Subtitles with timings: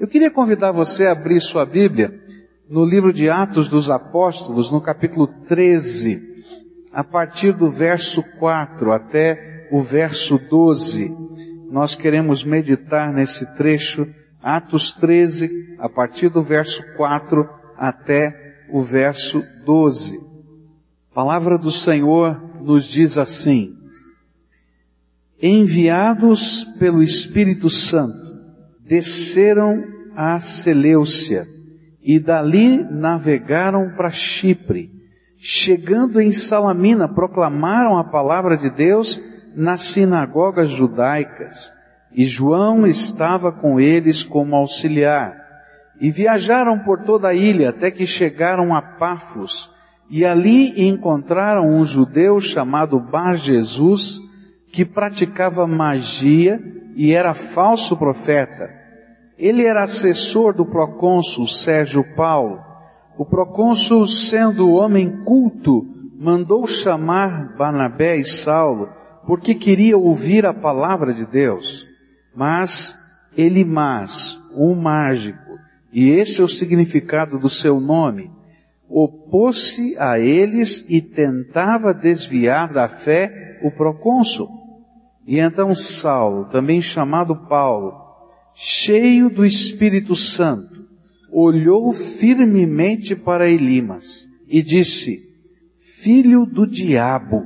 [0.00, 2.18] Eu queria convidar você a abrir sua Bíblia
[2.70, 6.42] no livro de Atos dos Apóstolos, no capítulo 13,
[6.90, 11.14] a partir do verso 4 até o verso 12.
[11.70, 14.08] Nós queremos meditar nesse trecho,
[14.42, 17.46] Atos 13, a partir do verso 4
[17.76, 20.18] até o verso 12.
[21.10, 23.76] A palavra do Senhor nos diz assim:
[25.42, 28.29] Enviados pelo Espírito Santo,
[28.90, 29.84] desceram
[30.16, 31.46] a Seleucia
[32.02, 34.90] e dali navegaram para Chipre.
[35.38, 39.22] Chegando em Salamina, proclamaram a palavra de Deus
[39.54, 41.72] nas sinagogas judaicas.
[42.12, 45.36] E João estava com eles como auxiliar.
[46.00, 49.70] E viajaram por toda a ilha até que chegaram a Pafos.
[50.10, 54.18] E ali encontraram um judeu chamado Bar Jesus,
[54.72, 56.60] que praticava magia
[56.96, 58.79] e era falso profeta.
[59.40, 62.60] Ele era assessor do procônsul Sérgio Paulo.
[63.16, 65.82] O procônsul, sendo homem culto,
[66.20, 68.90] mandou chamar Barnabé e Saulo,
[69.26, 71.86] porque queria ouvir a palavra de Deus.
[72.36, 72.94] Mas
[73.34, 75.58] Elimas, um mágico,
[75.90, 78.30] e esse é o significado do seu nome,
[78.90, 84.50] opôs-se a eles e tentava desviar da fé o procônsul.
[85.26, 87.99] E então Saulo, também chamado Paulo,
[88.62, 90.84] cheio do Espírito Santo,
[91.32, 95.18] olhou firmemente para Elimas e disse,
[95.78, 97.42] Filho do diabo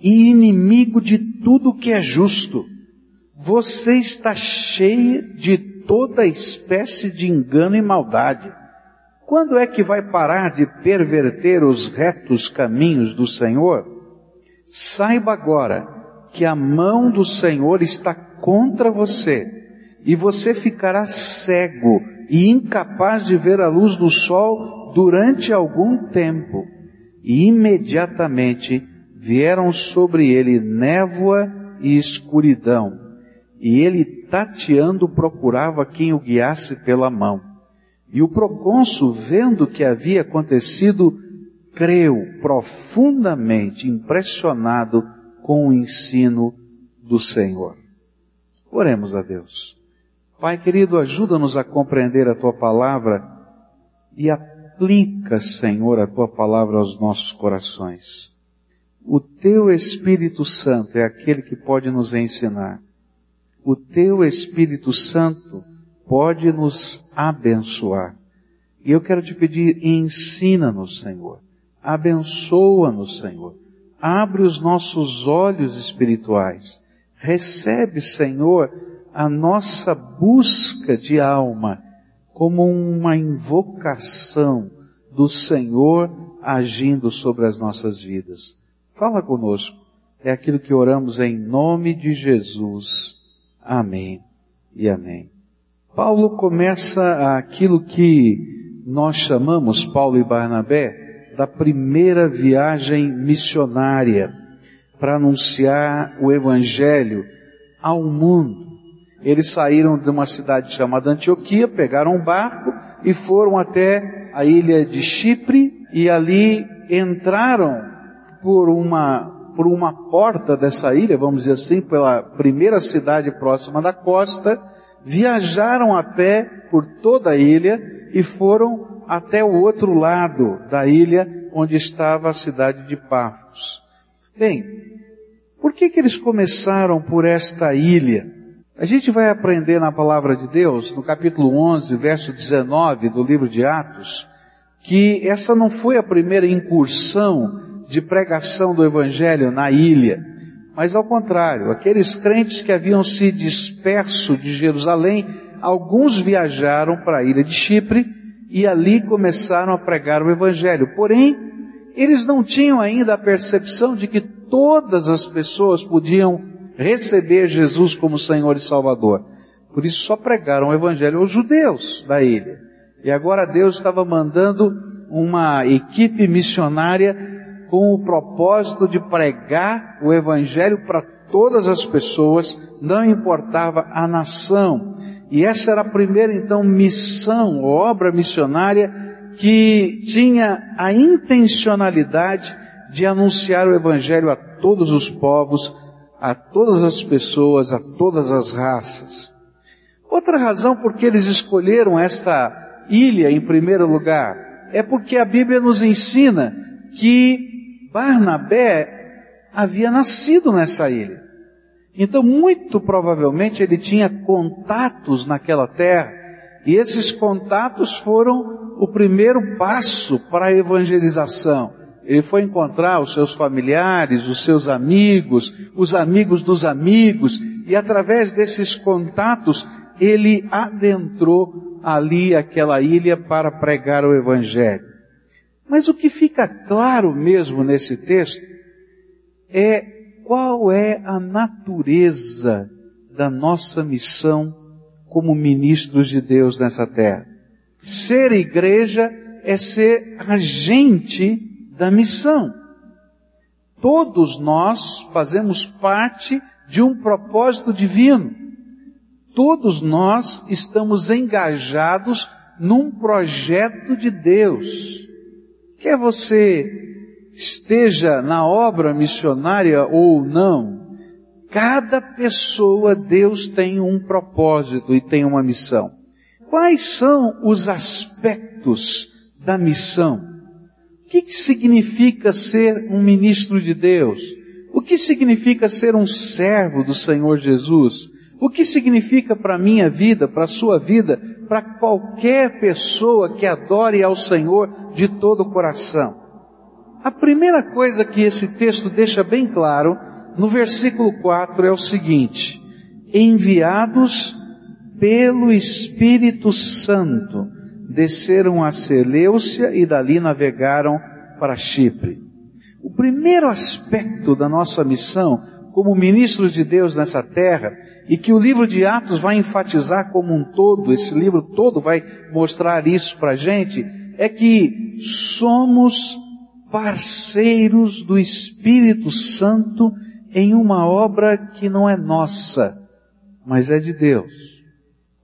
[0.00, 2.64] e inimigo de tudo que é justo,
[3.36, 8.50] você está cheia de toda espécie de engano e maldade.
[9.26, 13.84] Quando é que vai parar de perverter os retos caminhos do Senhor?
[14.66, 15.86] Saiba agora
[16.32, 19.65] que a mão do Senhor está contra você
[20.06, 26.64] e você ficará cego e incapaz de ver a luz do sol durante algum tempo.
[27.24, 32.92] E imediatamente vieram sobre ele névoa e escuridão,
[33.60, 37.40] e ele tateando procurava quem o guiasse pela mão.
[38.12, 41.18] E o procônsul, vendo que havia acontecido,
[41.74, 45.02] creu profundamente impressionado
[45.42, 46.54] com o ensino
[47.02, 47.76] do Senhor.
[48.70, 49.76] Oremos a Deus.
[50.38, 53.24] Pai querido, ajuda-nos a compreender a tua palavra
[54.14, 58.34] e aplica, Senhor, a tua palavra aos nossos corações.
[59.02, 62.82] O teu Espírito Santo é aquele que pode nos ensinar.
[63.64, 65.64] O teu Espírito Santo
[66.06, 68.14] pode nos abençoar.
[68.84, 71.40] E eu quero te pedir, ensina-nos, Senhor.
[71.82, 73.54] Abençoa-nos, Senhor.
[74.00, 76.80] Abre os nossos olhos espirituais.
[77.16, 78.70] Recebe, Senhor,
[79.16, 81.82] a nossa busca de alma
[82.34, 84.70] como uma invocação
[85.10, 88.58] do Senhor agindo sobre as nossas vidas.
[88.90, 89.80] Fala conosco.
[90.22, 93.22] É aquilo que oramos em nome de Jesus.
[93.62, 94.20] Amém
[94.74, 95.30] e amém.
[95.94, 104.30] Paulo começa aquilo que nós chamamos, Paulo e Barnabé, da primeira viagem missionária
[105.00, 107.24] para anunciar o Evangelho
[107.80, 108.65] ao mundo.
[109.26, 112.72] Eles saíram de uma cidade chamada Antioquia, pegaram um barco
[113.02, 117.82] e foram até a ilha de Chipre e ali entraram
[118.40, 123.92] por uma, por uma porta dessa ilha, vamos dizer assim, pela primeira cidade próxima da
[123.92, 124.62] costa,
[125.04, 127.80] viajaram a pé por toda a ilha
[128.12, 133.82] e foram até o outro lado da ilha onde estava a cidade de Pafos.
[134.38, 134.62] Bem,
[135.60, 138.36] por que que eles começaram por esta ilha?
[138.78, 143.48] A gente vai aprender na palavra de Deus, no capítulo 11, verso 19 do livro
[143.48, 144.28] de Atos,
[144.82, 147.58] que essa não foi a primeira incursão
[147.88, 150.22] de pregação do evangelho na ilha,
[150.76, 155.26] mas ao contrário, aqueles crentes que haviam se disperso de Jerusalém,
[155.62, 158.04] alguns viajaram para a ilha de Chipre
[158.50, 160.94] e ali começaram a pregar o evangelho.
[160.94, 161.34] Porém,
[161.94, 168.18] eles não tinham ainda a percepção de que todas as pessoas podiam receber Jesus como
[168.18, 169.24] Senhor e Salvador.
[169.72, 172.58] Por isso só pregaram o Evangelho aos judeus da ilha.
[173.04, 174.72] E agora Deus estava mandando
[175.10, 177.16] uma equipe missionária
[177.70, 184.96] com o propósito de pregar o Evangelho para todas as pessoas, não importava a nação.
[185.30, 188.92] E essa era a primeira então missão, obra missionária
[189.36, 192.56] que tinha a intencionalidade
[192.90, 195.76] de anunciar o Evangelho a todos os povos,
[196.26, 199.32] a todas as pessoas, a todas as raças.
[200.10, 204.36] Outra razão por que eles escolheram esta ilha em primeiro lugar
[204.72, 206.52] é porque a Bíblia nos ensina
[206.98, 208.88] que Barnabé
[209.54, 211.22] havia nascido nessa ilha.
[211.94, 216.12] Então, muito provavelmente ele tinha contatos naquela terra,
[216.66, 221.72] e esses contatos foram o primeiro passo para a evangelização.
[222.06, 228.30] Ele foi encontrar os seus familiares, os seus amigos, os amigos dos amigos, e através
[228.32, 229.68] desses contatos,
[230.00, 234.84] ele adentrou ali aquela ilha para pregar o Evangelho.
[235.68, 238.42] Mas o que fica claro mesmo nesse texto
[239.50, 239.80] é
[240.24, 242.70] qual é a natureza
[243.16, 244.54] da nossa missão
[245.08, 247.26] como ministros de Deus nessa terra.
[247.80, 249.10] Ser igreja
[249.42, 251.45] é ser agente
[251.76, 252.52] da missão.
[253.80, 258.34] Todos nós fazemos parte de um propósito divino.
[259.34, 262.28] Todos nós estamos engajados
[262.58, 265.06] num projeto de Deus.
[265.78, 266.64] Quer você
[267.32, 270.96] esteja na obra missionária ou não,
[271.50, 275.90] cada pessoa Deus tem um propósito e tem uma missão.
[276.48, 280.35] Quais são os aspectos da missão?
[281.16, 284.20] Que, que significa ser um ministro de Deus?
[284.70, 288.10] O que significa ser um servo do Senhor Jesus?
[288.38, 291.18] O que significa para a minha vida, para a sua vida,
[291.48, 296.12] para qualquer pessoa que adore ao Senhor de todo o coração?
[297.02, 299.96] A primeira coisa que esse texto deixa bem claro,
[300.36, 302.60] no versículo 4, é o seguinte:
[303.10, 304.36] enviados
[305.00, 307.45] pelo Espírito Santo
[307.88, 310.98] desceram a Seleucia e dali navegaram
[311.38, 312.18] para Chipre.
[312.82, 315.38] O primeiro aspecto da nossa missão
[315.72, 317.70] como ministros de Deus nessa terra
[318.08, 322.02] e que o livro de Atos vai enfatizar como um todo, esse livro todo vai
[322.32, 323.84] mostrar isso para a gente,
[324.16, 326.16] é que somos
[326.70, 329.92] parceiros do Espírito Santo
[330.32, 332.74] em uma obra que não é nossa,
[333.44, 334.55] mas é de Deus.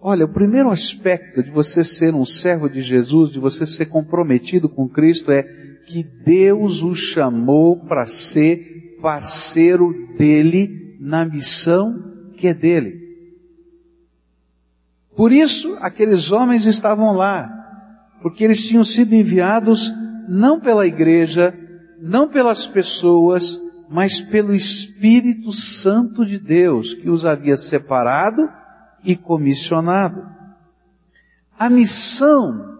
[0.04, 4.69] Olha, o primeiro aspecto de você ser um servo de Jesus, de você ser comprometido
[4.69, 5.44] com Cristo, é
[5.87, 11.94] que Deus o chamou para ser parceiro dele na missão
[12.37, 13.00] que é dele.
[15.14, 17.48] Por isso, aqueles homens estavam lá,
[18.20, 19.93] porque eles tinham sido enviados
[20.28, 21.56] não pela igreja,
[22.00, 23.56] não pelas pessoas,
[23.88, 28.48] mas pelo Espírito Santo de Deus, que os havia separado
[29.04, 30.26] e comissionado.
[31.58, 32.78] A missão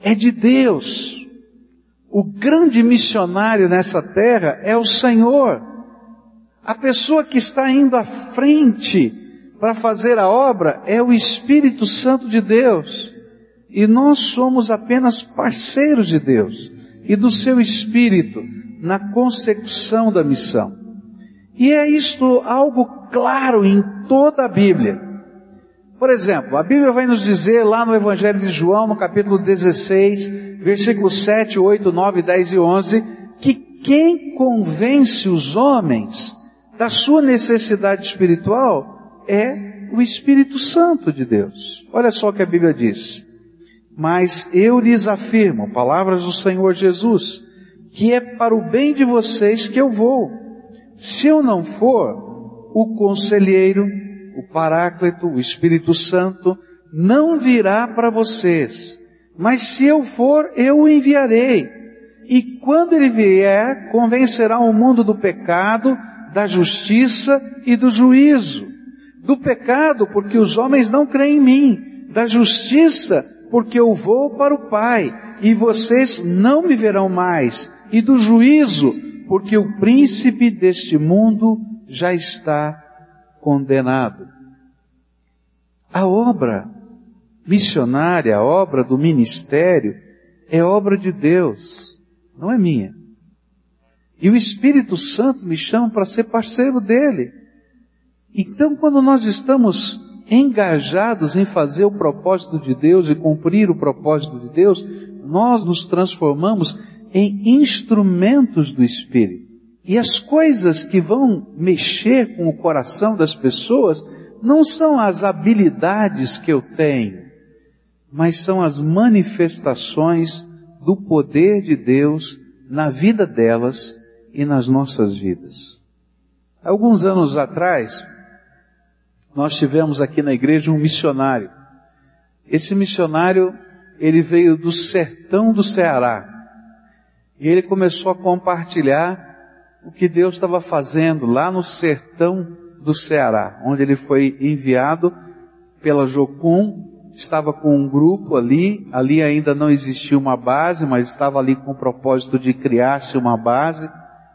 [0.00, 1.26] é de Deus.
[2.10, 5.62] O grande missionário nessa terra é o Senhor.
[6.64, 9.12] A pessoa que está indo à frente
[9.58, 13.12] para fazer a obra é o Espírito Santo de Deus.
[13.70, 16.70] E nós somos apenas parceiros de Deus
[17.04, 18.42] e do seu Espírito
[18.80, 20.76] na consecução da missão.
[21.54, 25.11] E é isto algo claro em toda a Bíblia.
[26.02, 30.58] Por exemplo, a Bíblia vai nos dizer lá no Evangelho de João, no capítulo 16,
[30.58, 33.04] versículos 7, 8, 9, 10 e 11,
[33.38, 36.36] que quem convence os homens
[36.76, 41.86] da sua necessidade espiritual é o Espírito Santo de Deus.
[41.92, 43.24] Olha só o que a Bíblia diz.
[43.96, 47.40] Mas eu lhes afirmo, palavras do Senhor Jesus,
[47.92, 50.32] que é para o bem de vocês que eu vou.
[50.96, 52.32] Se eu não for,
[52.74, 54.01] o conselheiro
[54.36, 56.56] o Paráclito, o Espírito Santo,
[56.92, 58.98] não virá para vocês.
[59.36, 61.68] Mas se eu for, eu o enviarei.
[62.28, 65.96] E quando ele vier, convencerá o mundo do pecado,
[66.32, 68.68] da justiça e do juízo.
[69.24, 71.78] Do pecado, porque os homens não creem em mim.
[72.10, 77.70] Da justiça, porque eu vou para o Pai, e vocês não me verão mais.
[77.90, 78.94] E do juízo,
[79.28, 81.58] porque o príncipe deste mundo
[81.88, 82.81] já está
[83.42, 84.28] condenado.
[85.92, 86.70] A obra
[87.44, 89.96] missionária, a obra do ministério,
[90.48, 92.00] é obra de Deus,
[92.38, 92.94] não é minha.
[94.20, 97.32] E o Espírito Santo me chama para ser parceiro dele.
[98.32, 104.38] Então, quando nós estamos engajados em fazer o propósito de Deus e cumprir o propósito
[104.38, 104.86] de Deus,
[105.24, 106.78] nós nos transformamos
[107.12, 109.51] em instrumentos do Espírito.
[109.84, 114.04] E as coisas que vão mexer com o coração das pessoas
[114.42, 117.24] não são as habilidades que eu tenho,
[118.10, 120.46] mas são as manifestações
[120.80, 123.96] do poder de Deus na vida delas
[124.32, 125.80] e nas nossas vidas.
[126.62, 128.06] Alguns anos atrás,
[129.34, 131.50] nós tivemos aqui na igreja um missionário.
[132.46, 133.56] Esse missionário,
[133.98, 136.28] ele veio do sertão do Ceará.
[137.38, 139.31] E ele começou a compartilhar
[139.84, 145.12] o que Deus estava fazendo lá no sertão do Ceará, onde ele foi enviado
[145.80, 151.38] pela Jocum, estava com um grupo ali, ali ainda não existia uma base, mas estava
[151.38, 153.88] ali com o propósito de criar-se uma base,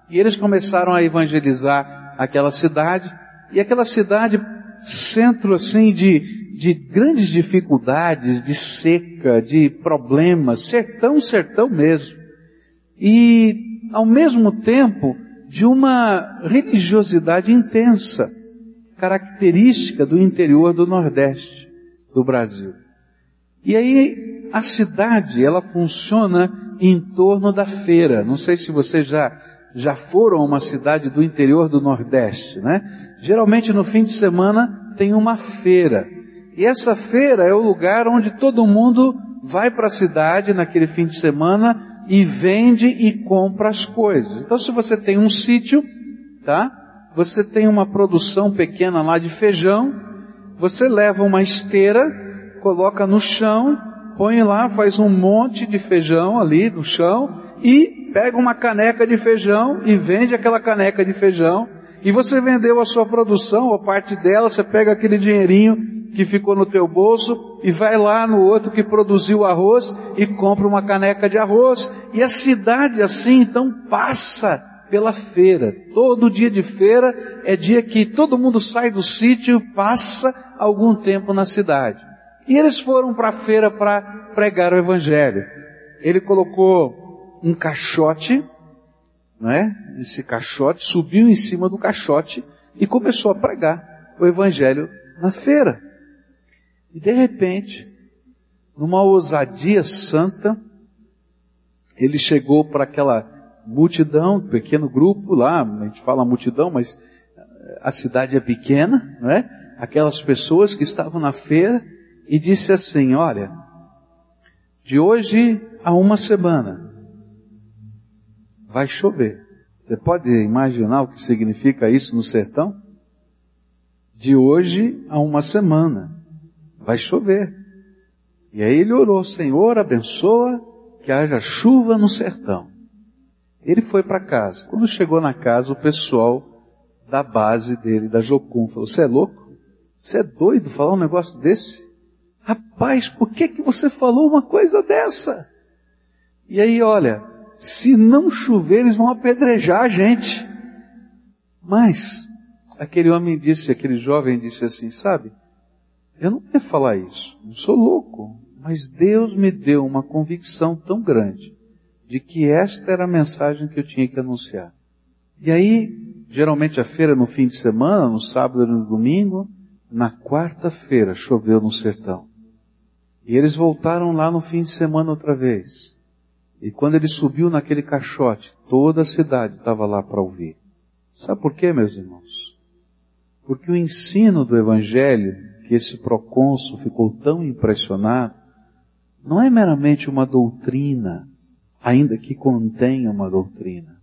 [0.10, 3.14] e eles começaram a evangelizar aquela cidade,
[3.52, 4.40] e aquela cidade,
[4.82, 12.18] centro assim de, de grandes dificuldades, de seca, de problemas, sertão, sertão mesmo.
[13.00, 15.16] E, ao mesmo tempo,
[15.48, 18.30] de uma religiosidade intensa,
[18.98, 21.68] característica do interior do Nordeste
[22.14, 22.74] do Brasil.
[23.64, 28.24] E aí a cidade, ela funciona em torno da feira.
[28.24, 29.32] Não sei se vocês já
[29.76, 32.82] já foram a uma cidade do interior do Nordeste, né?
[33.20, 36.08] Geralmente no fim de semana tem uma feira.
[36.56, 39.14] E essa feira é o lugar onde todo mundo
[39.44, 44.42] vai para a cidade naquele fim de semana e vende e compra as coisas.
[44.42, 45.84] Então se você tem um sítio,
[46.46, 46.72] tá?
[47.16, 49.94] Você tem uma produção pequena lá de feijão,
[50.58, 52.10] você leva uma esteira,
[52.62, 53.78] coloca no chão,
[54.18, 59.18] põe lá, faz um monte de feijão ali no chão e pega uma caneca de
[59.18, 61.68] feijão e vende aquela caneca de feijão.
[62.08, 65.76] E você vendeu a sua produção, ou parte dela, você pega aquele dinheirinho
[66.16, 70.66] que ficou no teu bolso e vai lá no outro que produziu arroz e compra
[70.66, 71.92] uma caneca de arroz.
[72.14, 74.58] E a cidade assim então passa
[74.90, 75.76] pela feira.
[75.94, 81.34] Todo dia de feira é dia que todo mundo sai do sítio passa algum tempo
[81.34, 82.02] na cidade.
[82.48, 84.02] E eles foram para a feira para
[84.34, 85.44] pregar o evangelho.
[86.00, 88.42] Ele colocou um caixote,
[89.40, 89.76] não é?
[90.00, 92.44] Esse caixote subiu em cima do caixote
[92.76, 94.90] e começou a pregar o evangelho
[95.22, 95.82] na feira.
[96.94, 97.88] E de repente,
[98.76, 100.60] numa ousadia santa,
[101.96, 103.28] ele chegou para aquela
[103.66, 106.98] multidão, pequeno grupo lá, a gente fala multidão, mas
[107.82, 109.50] a cidade é pequena, não é?
[109.78, 111.84] Aquelas pessoas que estavam na feira
[112.28, 113.52] e disse assim: Olha,
[114.84, 116.94] de hoje a uma semana
[118.78, 119.44] vai chover.
[119.80, 122.80] Você pode imaginar o que significa isso no sertão?
[124.14, 126.24] De hoje a uma semana
[126.78, 127.56] vai chover.
[128.54, 130.62] E aí ele orou, Senhor, abençoa
[131.02, 132.70] que haja chuva no sertão.
[133.64, 134.64] Ele foi para casa.
[134.68, 136.44] Quando chegou na casa, o pessoal
[137.10, 139.54] da base dele, da Jocum, falou: Você é louco?
[139.98, 141.82] Você é doido falar um negócio desse?
[142.42, 145.48] Rapaz, por que, que você falou uma coisa dessa?
[146.48, 150.48] E aí, olha, se não chover, eles vão apedrejar a gente.
[151.62, 152.28] Mas,
[152.80, 155.32] aquele homem disse, aquele jovem disse assim, sabe?
[156.20, 161.02] Eu não quero falar isso, não sou louco, mas Deus me deu uma convicção tão
[161.02, 161.56] grande
[162.08, 164.74] de que esta era a mensagem que eu tinha que anunciar.
[165.42, 165.92] E aí,
[166.30, 169.50] geralmente a feira no fim de semana, no sábado e no domingo,
[169.92, 172.28] na quarta-feira choveu no sertão.
[173.26, 175.97] E eles voltaram lá no fim de semana outra vez.
[176.62, 180.58] E quando ele subiu naquele caixote, toda a cidade estava lá para ouvir.
[181.14, 182.58] Sabe por quê, meus irmãos?
[183.46, 185.36] Porque o ensino do Evangelho
[185.68, 188.34] que esse procônsul ficou tão impressionado,
[189.24, 191.28] não é meramente uma doutrina,
[191.84, 194.00] ainda que contenha uma doutrina,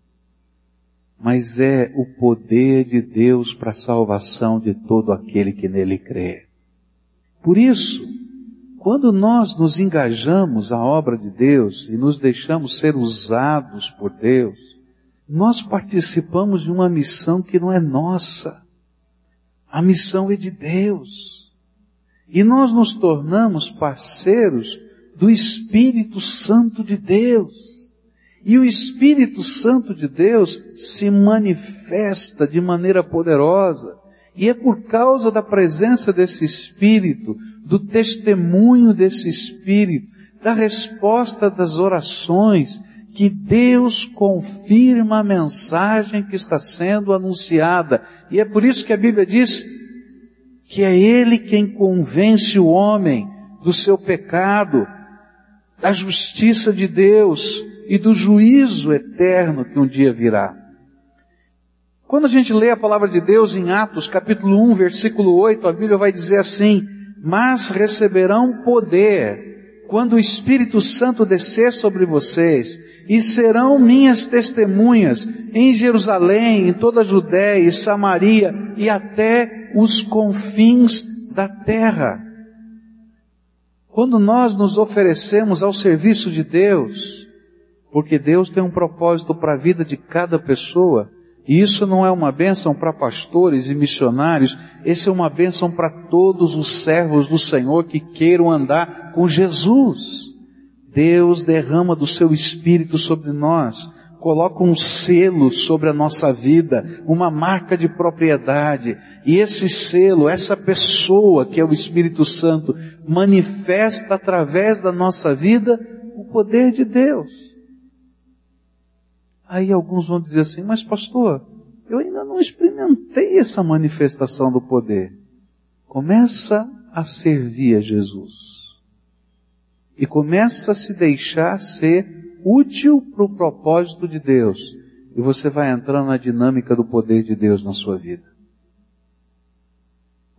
[1.18, 6.46] mas é o poder de Deus para a salvação de todo aquele que nele crê.
[7.42, 8.06] Por isso,
[8.84, 14.58] quando nós nos engajamos à obra de Deus e nos deixamos ser usados por Deus,
[15.26, 18.62] nós participamos de uma missão que não é nossa.
[19.72, 21.50] A missão é de Deus.
[22.28, 24.78] E nós nos tornamos parceiros
[25.16, 27.54] do Espírito Santo de Deus.
[28.44, 34.03] E o Espírito Santo de Deus se manifesta de maneira poderosa.
[34.36, 40.08] E é por causa da presença desse Espírito, do testemunho desse Espírito,
[40.42, 42.80] da resposta das orações,
[43.14, 48.02] que Deus confirma a mensagem que está sendo anunciada.
[48.30, 49.64] E é por isso que a Bíblia diz
[50.66, 53.28] que é Ele quem convence o homem
[53.62, 54.86] do seu pecado,
[55.80, 60.63] da justiça de Deus e do juízo eterno que um dia virá.
[62.14, 65.72] Quando a gente lê a palavra de Deus em Atos capítulo 1, versículo 8, a
[65.72, 66.86] Bíblia vai dizer assim,
[67.20, 72.78] mas receberão poder quando o Espírito Santo descer sobre vocês,
[73.08, 80.00] e serão minhas testemunhas em Jerusalém, em toda a Judéia e Samaria e até os
[80.00, 81.04] confins
[81.34, 82.24] da terra.
[83.88, 87.26] Quando nós nos oferecemos ao serviço de Deus,
[87.90, 91.10] porque Deus tem um propósito para a vida de cada pessoa,
[91.46, 95.90] e isso não é uma bênção para pastores e missionários, esse é uma bênção para
[95.90, 100.32] todos os servos do Senhor que queiram andar com Jesus.
[100.92, 107.30] Deus derrama do seu Espírito sobre nós, coloca um selo sobre a nossa vida, uma
[107.30, 108.96] marca de propriedade,
[109.26, 112.74] e esse selo, essa pessoa que é o Espírito Santo,
[113.06, 115.78] manifesta através da nossa vida
[116.16, 117.53] o poder de Deus.
[119.46, 121.44] Aí alguns vão dizer assim, mas pastor,
[121.88, 125.12] eu ainda não experimentei essa manifestação do poder.
[125.86, 128.54] Começa a servir a Jesus
[129.96, 134.60] e começa a se deixar ser útil para o propósito de Deus.
[135.14, 138.24] E você vai entrando na dinâmica do poder de Deus na sua vida.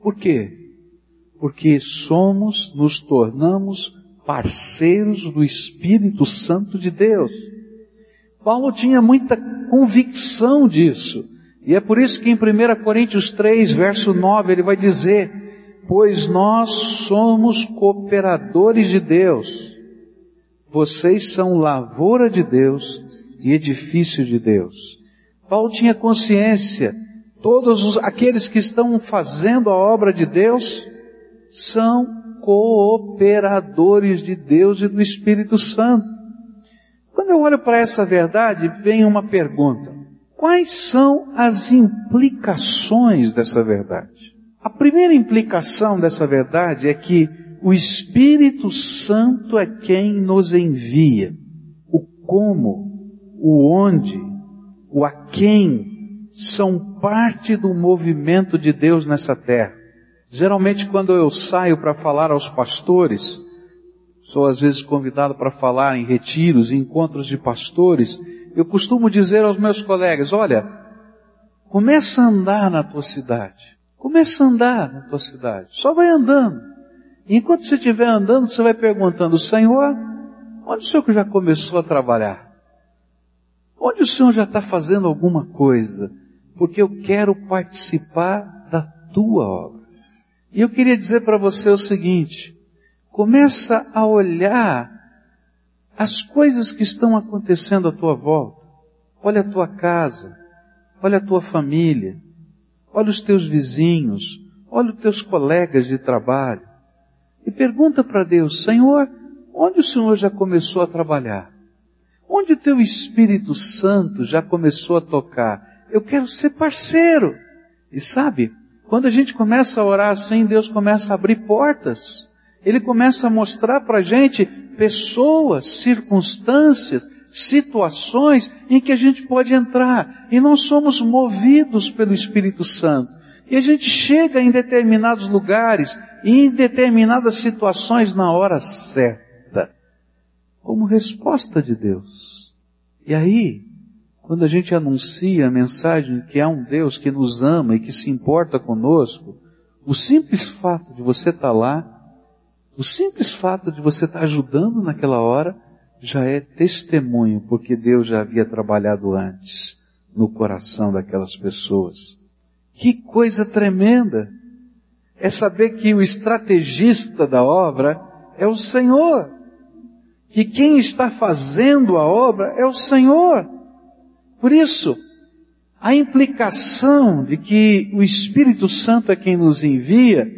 [0.02, 0.74] Por quê?
[1.40, 3.96] Porque somos, nos tornamos
[4.26, 7.32] parceiros do Espírito Santo de Deus.
[8.46, 9.36] Paulo tinha muita
[9.72, 11.28] convicção disso.
[11.64, 16.28] E é por isso que em 1 Coríntios 3, verso 9, ele vai dizer, pois
[16.28, 19.76] nós somos cooperadores de Deus.
[20.70, 23.04] Vocês são lavoura de Deus
[23.40, 25.00] e edifício de Deus.
[25.50, 26.96] Paulo tinha consciência,
[27.42, 30.86] todos os, aqueles que estão fazendo a obra de Deus
[31.50, 32.06] são
[32.42, 36.06] cooperadores de Deus e do Espírito Santo.
[37.16, 39.96] Quando eu olho para essa verdade, vem uma pergunta.
[40.36, 44.36] Quais são as implicações dessa verdade?
[44.62, 47.30] A primeira implicação dessa verdade é que
[47.64, 51.34] o Espírito Santo é quem nos envia.
[51.88, 54.22] O como, o onde,
[54.92, 59.74] o a quem são parte do movimento de Deus nessa terra.
[60.30, 63.42] Geralmente quando eu saio para falar aos pastores,
[64.36, 68.20] sou às vezes convidado para falar em retiros, em encontros de pastores,
[68.54, 70.68] eu costumo dizer aos meus colegas, olha,
[71.70, 73.78] começa a andar na tua cidade.
[73.98, 75.68] Começa a andar na tua cidade.
[75.70, 76.60] Só vai andando.
[77.26, 79.96] E enquanto você estiver andando, você vai perguntando, Senhor,
[80.68, 82.54] onde o Senhor já começou a trabalhar?
[83.80, 86.12] Onde o Senhor já está fazendo alguma coisa?
[86.58, 88.82] Porque eu quero participar da
[89.14, 89.88] tua obra.
[90.52, 92.55] E eu queria dizer para você o seguinte,
[93.16, 94.92] começa a olhar
[95.98, 98.68] as coisas que estão acontecendo à tua volta.
[99.24, 100.38] Olha a tua casa,
[101.02, 102.22] olha a tua família,
[102.92, 106.68] olha os teus vizinhos, olha os teus colegas de trabalho
[107.46, 109.10] e pergunta para Deus, Senhor,
[109.54, 111.50] onde o Senhor já começou a trabalhar?
[112.28, 115.86] Onde o teu Espírito Santo já começou a tocar?
[115.90, 117.34] Eu quero ser parceiro.
[117.90, 118.54] E sabe,
[118.90, 122.28] quando a gente começa a orar assim, Deus começa a abrir portas.
[122.66, 129.54] Ele começa a mostrar para a gente pessoas, circunstâncias, situações em que a gente pode
[129.54, 133.12] entrar e nós somos movidos pelo Espírito Santo.
[133.50, 139.70] E a gente chega em determinados lugares e em determinadas situações na hora certa,
[140.62, 142.56] como resposta de Deus.
[143.06, 143.64] E aí,
[144.22, 147.92] quando a gente anuncia a mensagem que há um Deus que nos ama e que
[147.92, 149.38] se importa conosco,
[149.86, 151.95] o simples fato de você estar lá,
[152.78, 155.56] o simples fato de você estar ajudando naquela hora,
[156.02, 159.78] já é testemunho, porque Deus já havia trabalhado antes
[160.16, 162.18] no coração daquelas pessoas.
[162.74, 164.30] Que coisa tremenda!
[165.18, 168.02] É saber que o estrategista da obra
[168.38, 169.32] é o Senhor.
[170.30, 173.48] Que quem está fazendo a obra é o Senhor.
[174.42, 174.98] Por isso,
[175.80, 180.30] a implicação de que o Espírito Santo é quem nos envia,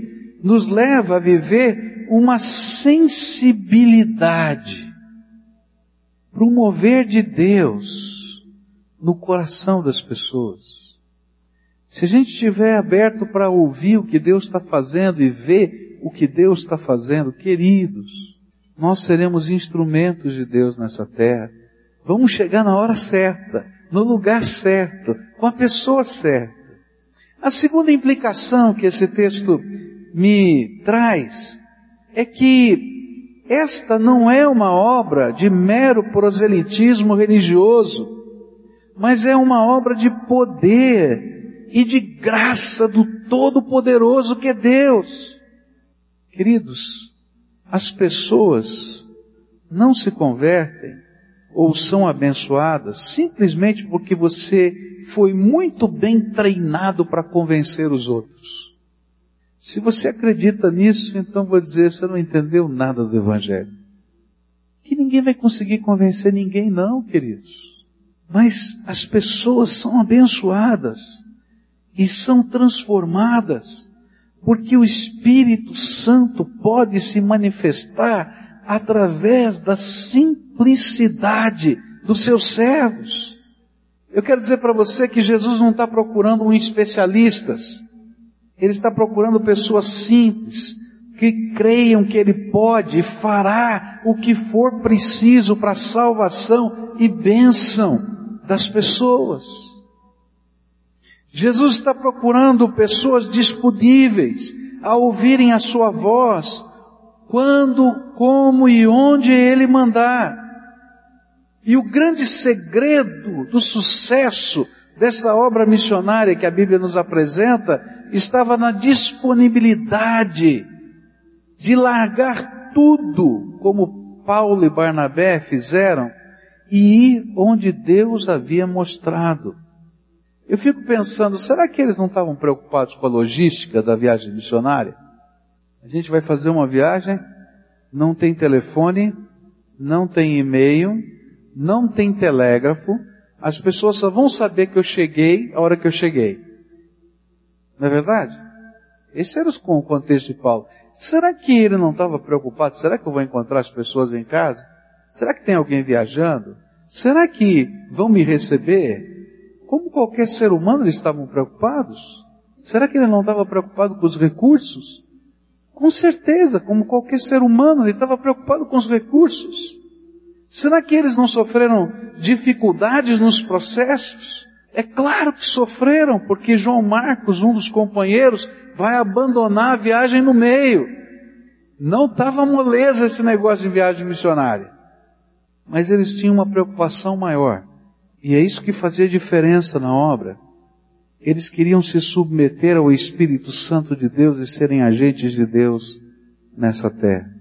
[0.43, 4.93] nos leva a viver uma sensibilidade
[6.31, 8.43] para o mover de Deus
[8.99, 10.97] no coração das pessoas.
[11.87, 16.11] Se a gente estiver aberto para ouvir o que Deus está fazendo e ver o
[16.11, 18.37] que Deus está fazendo, queridos,
[18.77, 21.49] nós seremos instrumentos de Deus nessa terra.
[22.05, 26.55] Vamos chegar na hora certa, no lugar certo, com a pessoa certa.
[27.41, 29.59] A segunda implicação que esse texto
[30.13, 31.57] me traz
[32.17, 38.09] é que esta não é uma obra de mero proselitismo religioso,
[38.97, 45.37] mas é uma obra de poder e de graça do Todo-Poderoso que é Deus.
[46.31, 47.13] Queridos,
[47.71, 49.05] as pessoas
[49.69, 50.95] não se convertem
[51.53, 54.73] ou são abençoadas simplesmente porque você
[55.11, 58.66] foi muito bem treinado para convencer os outros.
[59.59, 63.71] Se você acredita nisso, então vou dizer, você não entendeu nada do Evangelho.
[64.83, 67.85] Que ninguém vai conseguir convencer ninguém, não, queridos.
[68.29, 70.99] Mas as pessoas são abençoadas
[71.97, 73.89] e são transformadas,
[74.41, 83.35] porque o Espírito Santo pode se manifestar através da simplicidade dos seus servos.
[84.11, 87.81] Eu quero dizer para você que Jesus não está procurando um especialistas.
[88.59, 90.75] Ele está procurando pessoas simples,
[91.17, 97.07] que creiam que Ele pode e fará o que for preciso para a salvação e
[97.07, 97.97] bênção
[98.45, 99.45] das pessoas.
[101.29, 106.63] Jesus está procurando pessoas disponíveis a ouvirem a Sua voz,
[107.27, 110.35] quando, como e onde Ele mandar.
[111.63, 114.65] E o grande segredo do sucesso
[114.97, 120.65] dessa obra missionária que a Bíblia nos apresenta estava na disponibilidade
[121.57, 126.11] de largar tudo, como Paulo e Barnabé fizeram,
[126.69, 129.55] e ir onde Deus havia mostrado.
[130.47, 134.95] Eu fico pensando, será que eles não estavam preocupados com a logística da viagem missionária?
[135.83, 137.19] A gente vai fazer uma viagem,
[137.91, 139.13] não tem telefone,
[139.79, 141.01] não tem e-mail,
[141.55, 142.91] não tem telégrafo,
[143.41, 146.46] as pessoas só vão saber que eu cheguei a hora que eu cheguei.
[147.79, 148.37] Não é verdade?
[149.13, 150.67] Esse era o contexto de Paulo.
[150.95, 152.77] Será que ele não estava preocupado?
[152.77, 154.65] Será que eu vou encontrar as pessoas em casa?
[155.09, 156.57] Será que tem alguém viajando?
[156.87, 159.15] Será que vão me receber?
[159.67, 162.25] Como qualquer ser humano, eles estavam preocupados.
[162.63, 165.05] Será que ele não estava preocupado com os recursos?
[165.73, 169.77] Com certeza, como qualquer ser humano, ele estava preocupado com os recursos.
[170.47, 174.46] Será que eles não sofreram dificuldades nos processos?
[174.73, 180.33] É claro que sofreram, porque João Marcos, um dos companheiros, vai abandonar a viagem no
[180.33, 180.87] meio.
[181.79, 184.71] Não estava moleza esse negócio de viagem missionária.
[185.67, 187.63] Mas eles tinham uma preocupação maior.
[188.21, 190.37] E é isso que fazia diferença na obra.
[191.19, 195.99] Eles queriam se submeter ao Espírito Santo de Deus e serem agentes de Deus
[196.55, 197.31] nessa terra.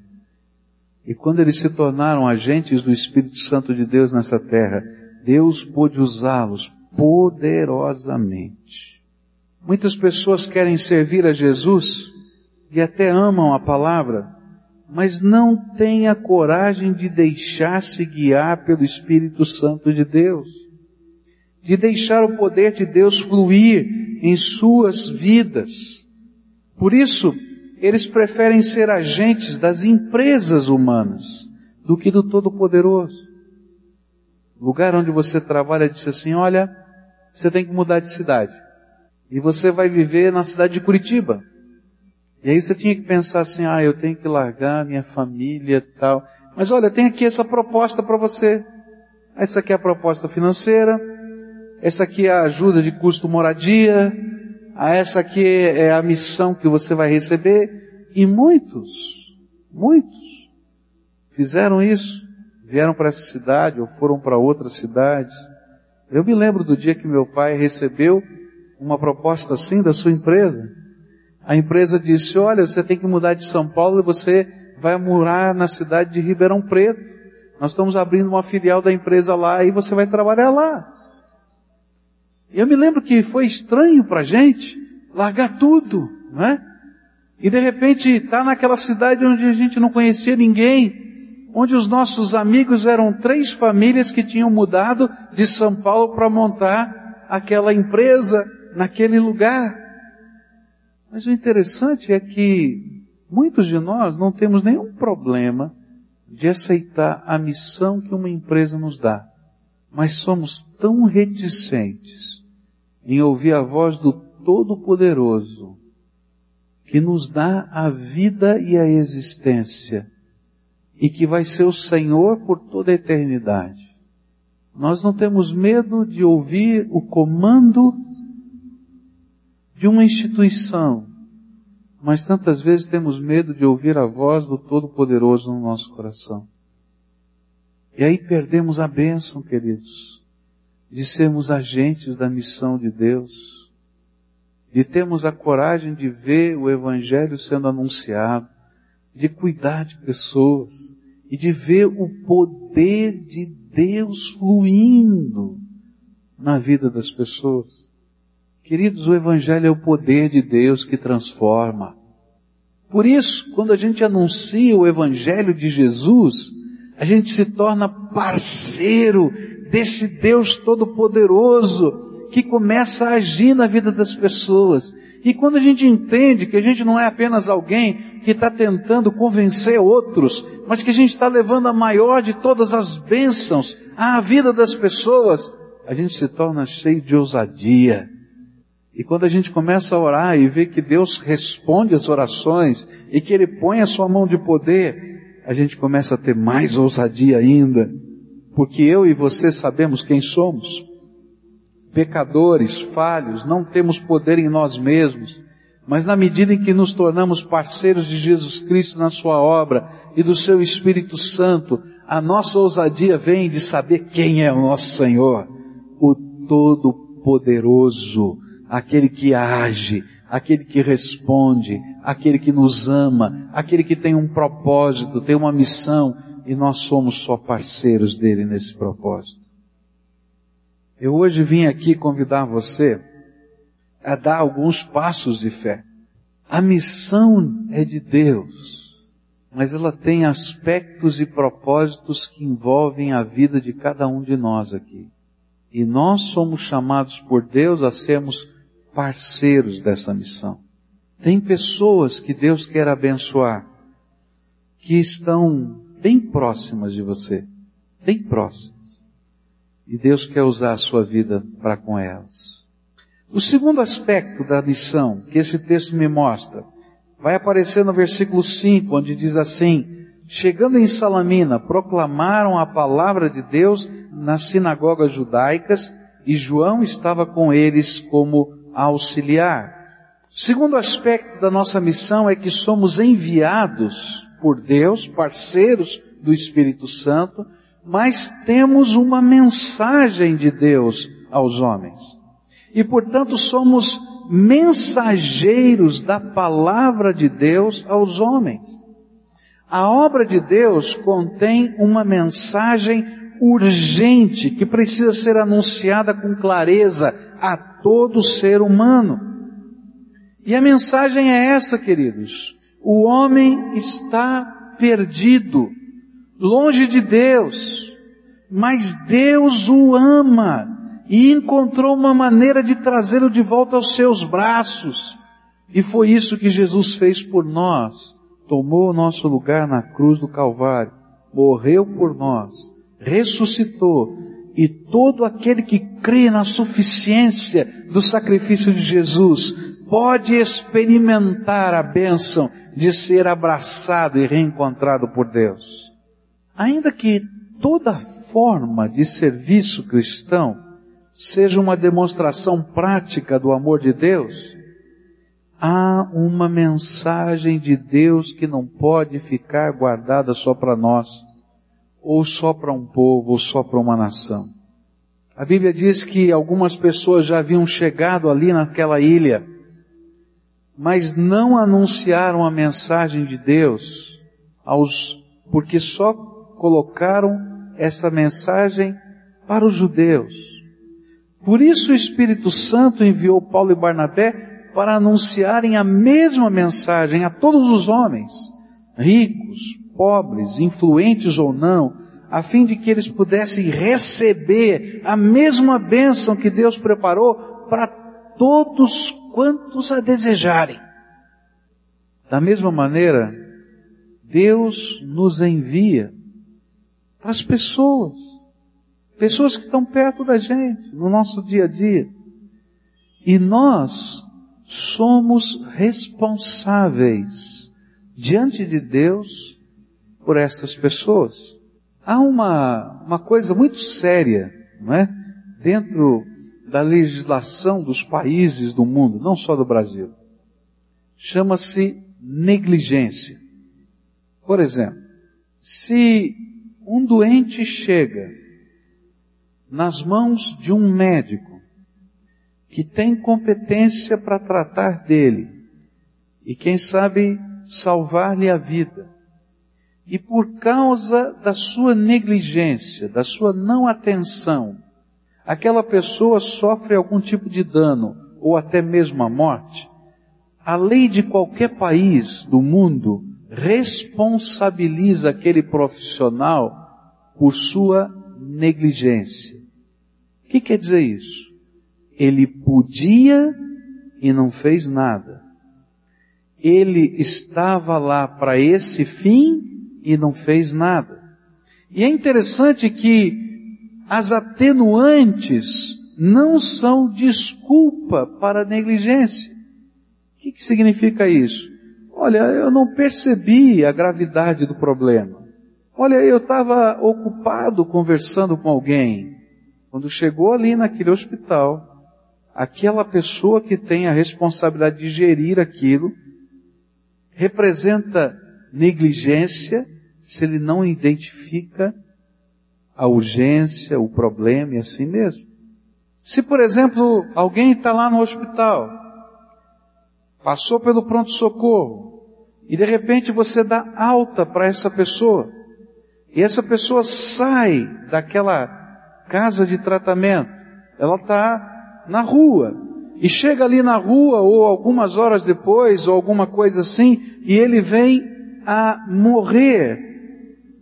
[1.06, 4.82] E quando eles se tornaram agentes do Espírito Santo de Deus nessa terra,
[5.24, 9.02] Deus pôde usá-los poderosamente.
[9.66, 12.12] Muitas pessoas querem servir a Jesus
[12.70, 14.34] e até amam a palavra,
[14.88, 20.48] mas não têm a coragem de deixar-se guiar pelo Espírito Santo de Deus,
[21.62, 26.06] de deixar o poder de Deus fluir em suas vidas.
[26.78, 27.34] Por isso,
[27.78, 31.48] eles preferem ser agentes das empresas humanas
[31.84, 33.26] do que do Todo-Poderoso.
[34.60, 36.85] Lugar onde você trabalha disse assim, olha,
[37.36, 38.52] você tem que mudar de cidade.
[39.30, 41.42] E você vai viver na cidade de Curitiba.
[42.42, 46.24] E aí você tinha que pensar assim, ah, eu tenho que largar minha família tal.
[46.56, 48.64] Mas olha, tem aqui essa proposta para você.
[49.36, 50.98] Essa aqui é a proposta financeira.
[51.82, 54.12] Essa aqui é a ajuda de custo moradia
[54.78, 58.10] ah, essa aqui é a missão que você vai receber.
[58.14, 59.34] E muitos,
[59.72, 60.50] muitos
[61.30, 62.22] fizeram isso.
[62.62, 65.32] Vieram para essa cidade ou foram para outra cidade.
[66.10, 68.22] Eu me lembro do dia que meu pai recebeu
[68.78, 70.70] uma proposta assim da sua empresa.
[71.44, 74.46] A empresa disse, olha, você tem que mudar de São Paulo e você
[74.78, 77.00] vai morar na cidade de Ribeirão Preto.
[77.60, 80.86] Nós estamos abrindo uma filial da empresa lá e você vai trabalhar lá.
[82.52, 84.78] Eu me lembro que foi estranho para a gente
[85.14, 86.62] largar tudo, não é?
[87.40, 91.15] E de repente estar tá naquela cidade onde a gente não conhecia ninguém,
[91.58, 97.24] onde os nossos amigos eram três famílias que tinham mudado de São Paulo para montar
[97.30, 99.74] aquela empresa naquele lugar.
[101.10, 105.74] Mas o interessante é que muitos de nós não temos nenhum problema
[106.28, 109.26] de aceitar a missão que uma empresa nos dá,
[109.90, 112.44] mas somos tão reticentes
[113.02, 115.78] em ouvir a voz do Todo-Poderoso,
[116.84, 120.06] que nos dá a vida e a existência,
[120.98, 123.94] e que vai ser o Senhor por toda a eternidade.
[124.74, 127.94] Nós não temos medo de ouvir o comando
[129.74, 131.06] de uma instituição,
[132.02, 136.46] mas tantas vezes temos medo de ouvir a voz do Todo-Poderoso no nosso coração.
[137.96, 140.16] E aí perdemos a bênção, queridos
[140.90, 143.70] de sermos agentes da missão de Deus,
[144.72, 148.48] de termos a coragem de ver o Evangelho sendo anunciado,
[149.16, 150.96] de cuidar de pessoas
[151.30, 155.58] e de ver o poder de Deus fluindo
[156.38, 157.86] na vida das pessoas.
[158.62, 161.96] Queridos, o Evangelho é o poder de Deus que transforma.
[162.90, 166.52] Por isso, quando a gente anuncia o Evangelho de Jesus,
[166.96, 169.32] a gente se torna parceiro
[169.70, 174.94] desse Deus Todo-Poderoso que começa a agir na vida das pessoas.
[175.26, 179.10] E quando a gente entende que a gente não é apenas alguém que está tentando
[179.10, 184.20] convencer outros, mas que a gente está levando a maior de todas as bênçãos à
[184.20, 185.52] vida das pessoas,
[185.84, 188.08] a gente se torna cheio de ousadia.
[188.94, 193.20] E quando a gente começa a orar e vê que Deus responde as orações e
[193.20, 197.38] que Ele põe a sua mão de poder, a gente começa a ter mais ousadia
[197.38, 197.90] ainda.
[198.54, 200.86] Porque eu e você sabemos quem somos.
[201.96, 205.40] Pecadores, falhos, não temos poder em nós mesmos.
[205.88, 210.22] Mas na medida em que nos tornamos parceiros de Jesus Cristo na Sua obra e
[210.22, 215.48] do Seu Espírito Santo, a nossa ousadia vem de saber quem é o nosso Senhor,
[215.98, 216.14] o
[216.46, 218.36] Todo-Poderoso,
[218.68, 225.22] aquele que age, aquele que responde, aquele que nos ama, aquele que tem um propósito,
[225.22, 229.45] tem uma missão, e nós somos só parceiros dele nesse propósito.
[230.98, 233.00] Eu hoje vim aqui convidar você
[234.02, 235.84] a dar alguns passos de fé.
[236.48, 239.04] A missão é de Deus,
[239.52, 244.72] mas ela tem aspectos e propósitos que envolvem a vida de cada um de nós
[244.72, 245.08] aqui.
[245.72, 248.48] E nós somos chamados por Deus a sermos
[248.94, 250.60] parceiros dessa missão.
[251.20, 253.66] Tem pessoas que Deus quer abençoar,
[254.78, 257.44] que estão bem próximas de você,
[258.02, 258.75] bem próximas.
[259.86, 262.64] E Deus quer usar a sua vida para com elas.
[263.30, 266.64] O segundo aspecto da missão que esse texto me mostra
[267.20, 273.42] vai aparecer no versículo 5, onde diz assim: Chegando em Salamina, proclamaram a palavra de
[273.42, 275.94] Deus nas sinagogas judaicas
[276.26, 279.74] e João estava com eles como auxiliar.
[280.30, 287.46] Segundo aspecto da nossa missão é que somos enviados por Deus, parceiros do Espírito Santo,
[287.86, 292.00] mas temos uma mensagem de Deus aos homens.
[292.74, 298.60] E portanto somos mensageiros da palavra de Deus aos homens.
[299.70, 303.04] A obra de Deus contém uma mensagem
[303.40, 309.20] urgente que precisa ser anunciada com clareza a todo ser humano.
[310.44, 312.56] E a mensagem é essa, queridos.
[312.80, 314.44] O homem está
[314.78, 315.68] perdido,
[316.38, 317.92] longe de Deus,
[318.50, 320.76] mas Deus o ama
[321.08, 325.16] e encontrou uma maneira de trazê-lo de volta aos seus braços.
[325.72, 328.16] E foi isso que Jesus fez por nós.
[328.48, 330.92] Tomou o nosso lugar na cruz do Calvário,
[331.34, 334.16] morreu por nós, ressuscitou
[334.56, 339.52] e todo aquele que crê na suficiência do sacrifício de Jesus
[339.88, 345.85] pode experimentar a bênção de ser abraçado e reencontrado por Deus.
[346.56, 347.22] Ainda que
[347.60, 350.56] toda forma de serviço cristão
[351.12, 354.54] seja uma demonstração prática do amor de Deus,
[355.60, 361.24] há uma mensagem de Deus que não pode ficar guardada só para nós
[362.02, 364.48] ou só para um povo, ou só para uma nação.
[365.36, 369.44] A Bíblia diz que algumas pessoas já haviam chegado ali naquela ilha,
[370.78, 374.20] mas não anunciaram a mensagem de Deus
[374.64, 377.38] aos, porque só colocaram
[377.76, 378.94] essa mensagem
[379.46, 380.34] para os judeus.
[381.44, 387.30] Por isso o Espírito Santo enviou Paulo e Barnabé para anunciarem a mesma mensagem a
[387.30, 388.32] todos os homens,
[388.98, 391.96] ricos, pobres, influentes ou não,
[392.30, 399.10] a fim de que eles pudessem receber a mesma bênção que Deus preparou para todos
[399.32, 400.78] quantos a desejarem.
[402.28, 403.32] Da mesma maneira,
[404.24, 406.12] Deus nos envia
[407.26, 408.14] para as pessoas,
[409.18, 412.08] pessoas que estão perto da gente, no nosso dia a dia.
[413.26, 414.24] E nós
[414.64, 417.68] somos responsáveis
[418.16, 419.60] diante de Deus
[420.24, 421.34] por essas pessoas.
[422.04, 425.12] Há uma, uma coisa muito séria, não é?
[425.60, 426.24] Dentro
[426.68, 430.12] da legislação dos países do mundo, não só do Brasil.
[431.16, 433.36] Chama-se negligência.
[434.46, 435.02] Por exemplo,
[435.60, 436.46] se
[436.86, 438.30] um doente chega
[439.68, 441.60] nas mãos de um médico
[442.68, 445.48] que tem competência para tratar dele
[446.44, 449.10] e quem sabe salvar-lhe a vida,
[450.06, 454.78] e por causa da sua negligência, da sua não atenção,
[455.44, 459.90] aquela pessoa sofre algum tipo de dano, ou até mesmo a morte,
[460.64, 468.08] a lei de qualquer país do mundo responsabiliza aquele profissional por sua
[468.40, 469.56] negligência.
[470.44, 471.46] O que quer dizer isso?
[472.12, 473.54] Ele podia
[474.20, 475.42] e não fez nada.
[476.58, 479.62] Ele estava lá para esse fim
[480.02, 481.22] e não fez nada.
[481.90, 483.46] E é interessante que
[484.08, 489.52] as atenuantes não são desculpa para negligência.
[489.52, 491.75] O que, que significa isso?
[492.26, 495.46] Olha, eu não percebi a gravidade do problema.
[495.96, 499.36] Olha, eu estava ocupado conversando com alguém.
[499.92, 502.04] Quando chegou ali naquele hospital,
[502.52, 506.12] aquela pessoa que tem a responsabilidade de gerir aquilo,
[507.30, 508.36] representa
[508.72, 509.86] negligência
[510.20, 511.94] se ele não identifica
[512.96, 515.46] a urgência, o problema e assim mesmo.
[516.20, 518.90] Se, por exemplo, alguém está lá no hospital,
[520.42, 522.15] passou pelo pronto-socorro,
[522.68, 525.50] e de repente você dá alta para essa pessoa,
[526.34, 528.66] e essa pessoa sai daquela
[529.28, 530.50] casa de tratamento,
[530.98, 532.74] ela está na rua,
[533.16, 537.80] e chega ali na rua, ou algumas horas depois, ou alguma coisa assim, e ele
[537.80, 538.22] vem
[538.66, 540.06] a morrer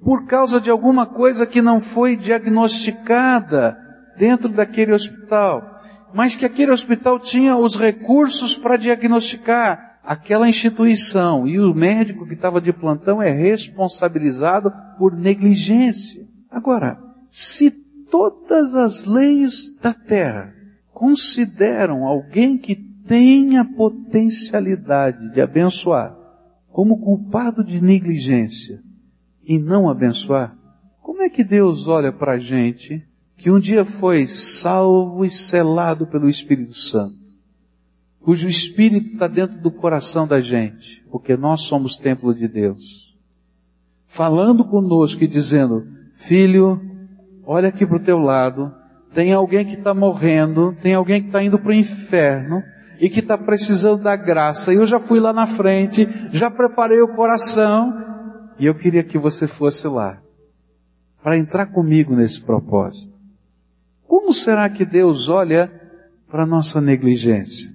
[0.03, 3.77] por causa de alguma coisa que não foi diagnosticada
[4.17, 5.81] dentro daquele hospital,
[6.13, 12.35] mas que aquele hospital tinha os recursos para diagnosticar aquela instituição e o médico que
[12.35, 16.27] estava de plantão é responsabilizado por negligência.
[16.51, 17.71] Agora, se
[18.11, 20.55] todas as leis da terra
[20.93, 26.17] consideram alguém que tem a potencialidade de abençoar
[26.69, 28.81] como culpado de negligência
[29.45, 30.57] e não abençoar,
[31.01, 33.05] como é que Deus olha para a gente
[33.37, 37.17] que um dia foi salvo e selado pelo Espírito Santo,
[38.25, 43.15] cujo Espírito está dentro do coração da gente, porque nós somos templo de Deus,
[44.07, 46.81] falando conosco e dizendo, filho,
[47.45, 48.75] olha aqui para o teu lado,
[49.13, 52.63] tem alguém que está morrendo, tem alguém que está indo para o inferno,
[52.99, 54.73] e que está precisando da graça.
[54.73, 57.93] E eu já fui lá na frente, já preparei o coração,
[58.59, 60.23] e eu queria que você fosse lá,
[61.23, 63.13] para entrar comigo nesse propósito.
[64.07, 65.71] Como será que Deus olha
[66.31, 67.74] para nossa negligência?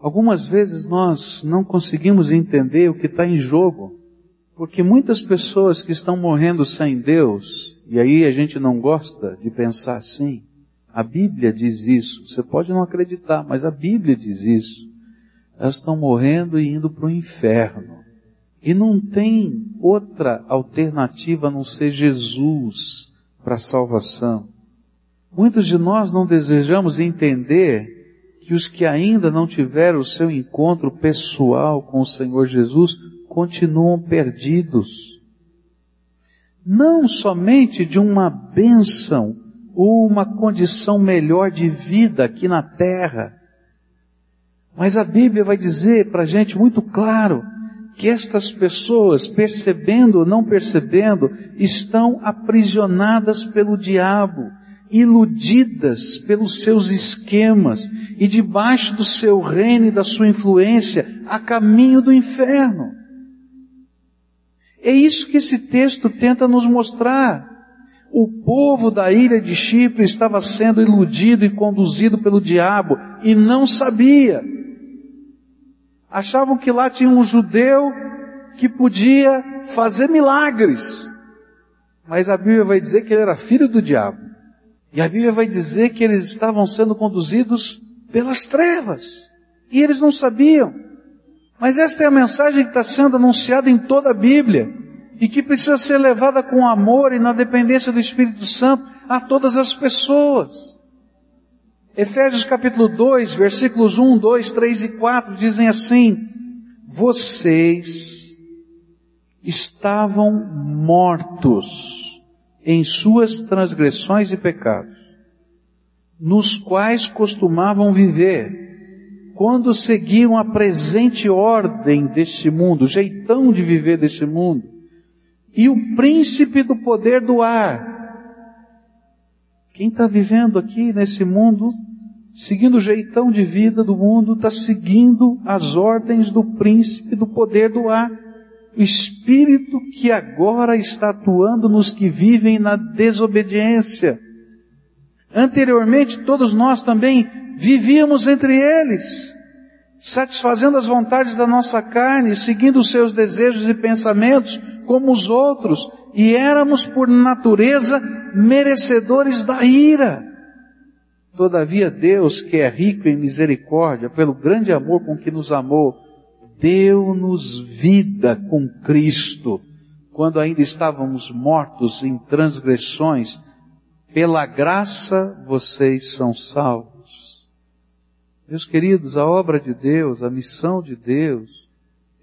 [0.00, 3.98] Algumas vezes nós não conseguimos entender o que está em jogo,
[4.54, 9.50] porque muitas pessoas que estão morrendo sem Deus, e aí a gente não gosta de
[9.50, 10.42] pensar assim,
[10.92, 14.88] a Bíblia diz isso, você pode não acreditar, mas a Bíblia diz isso.
[15.58, 17.98] Elas estão morrendo e indo para o inferno.
[18.62, 24.48] E não tem outra alternativa a não ser Jesus para a salvação.
[25.32, 27.97] Muitos de nós não desejamos entender
[28.48, 32.96] que os que ainda não tiveram o seu encontro pessoal com o Senhor Jesus
[33.28, 35.20] continuam perdidos.
[36.64, 39.34] Não somente de uma bênção
[39.74, 43.38] ou uma condição melhor de vida aqui na terra,
[44.74, 47.42] mas a Bíblia vai dizer para a gente muito claro
[47.96, 54.50] que estas pessoas, percebendo ou não percebendo, estão aprisionadas pelo diabo
[54.90, 62.00] iludidas pelos seus esquemas e debaixo do seu reino e da sua influência a caminho
[62.00, 62.92] do inferno.
[64.82, 67.46] É isso que esse texto tenta nos mostrar.
[68.10, 73.66] O povo da ilha de Chipre estava sendo iludido e conduzido pelo diabo e não
[73.66, 74.42] sabia.
[76.10, 77.92] Achavam que lá tinha um judeu
[78.56, 81.06] que podia fazer milagres.
[82.06, 84.27] Mas a Bíblia vai dizer que ele era filho do diabo.
[84.92, 89.28] E a Bíblia vai dizer que eles estavam sendo conduzidos pelas trevas.
[89.70, 90.74] E eles não sabiam.
[91.60, 94.72] Mas esta é a mensagem que está sendo anunciada em toda a Bíblia.
[95.20, 99.56] E que precisa ser levada com amor e na dependência do Espírito Santo a todas
[99.56, 100.50] as pessoas.
[101.96, 106.16] Efésios capítulo 2, versículos 1, 2, 3 e 4 dizem assim:
[106.86, 108.28] Vocês
[109.42, 112.07] estavam mortos
[112.70, 114.94] em suas transgressões e pecados,
[116.20, 123.96] nos quais costumavam viver, quando seguiam a presente ordem deste mundo, o jeitão de viver
[123.96, 124.68] deste mundo,
[125.56, 127.88] e o príncipe do poder do ar.
[129.72, 131.72] Quem está vivendo aqui nesse mundo,
[132.34, 137.72] seguindo o jeitão de vida do mundo, está seguindo as ordens do príncipe do poder
[137.72, 138.27] do ar.
[138.78, 144.20] O Espírito que agora está atuando nos que vivem na desobediência.
[145.34, 149.34] Anteriormente, todos nós também vivíamos entre eles,
[149.98, 155.90] satisfazendo as vontades da nossa carne, seguindo os seus desejos e pensamentos como os outros,
[156.14, 158.00] e éramos por natureza
[158.32, 160.24] merecedores da ira.
[161.36, 166.07] Todavia Deus, que é rico em misericórdia, pelo grande amor com que nos amou,
[166.60, 169.60] deu-nos vida com Cristo,
[170.12, 173.40] quando ainda estávamos mortos em transgressões,
[174.12, 177.46] pela graça vocês são salvos.
[178.48, 181.68] Meus queridos, a obra de Deus, a missão de Deus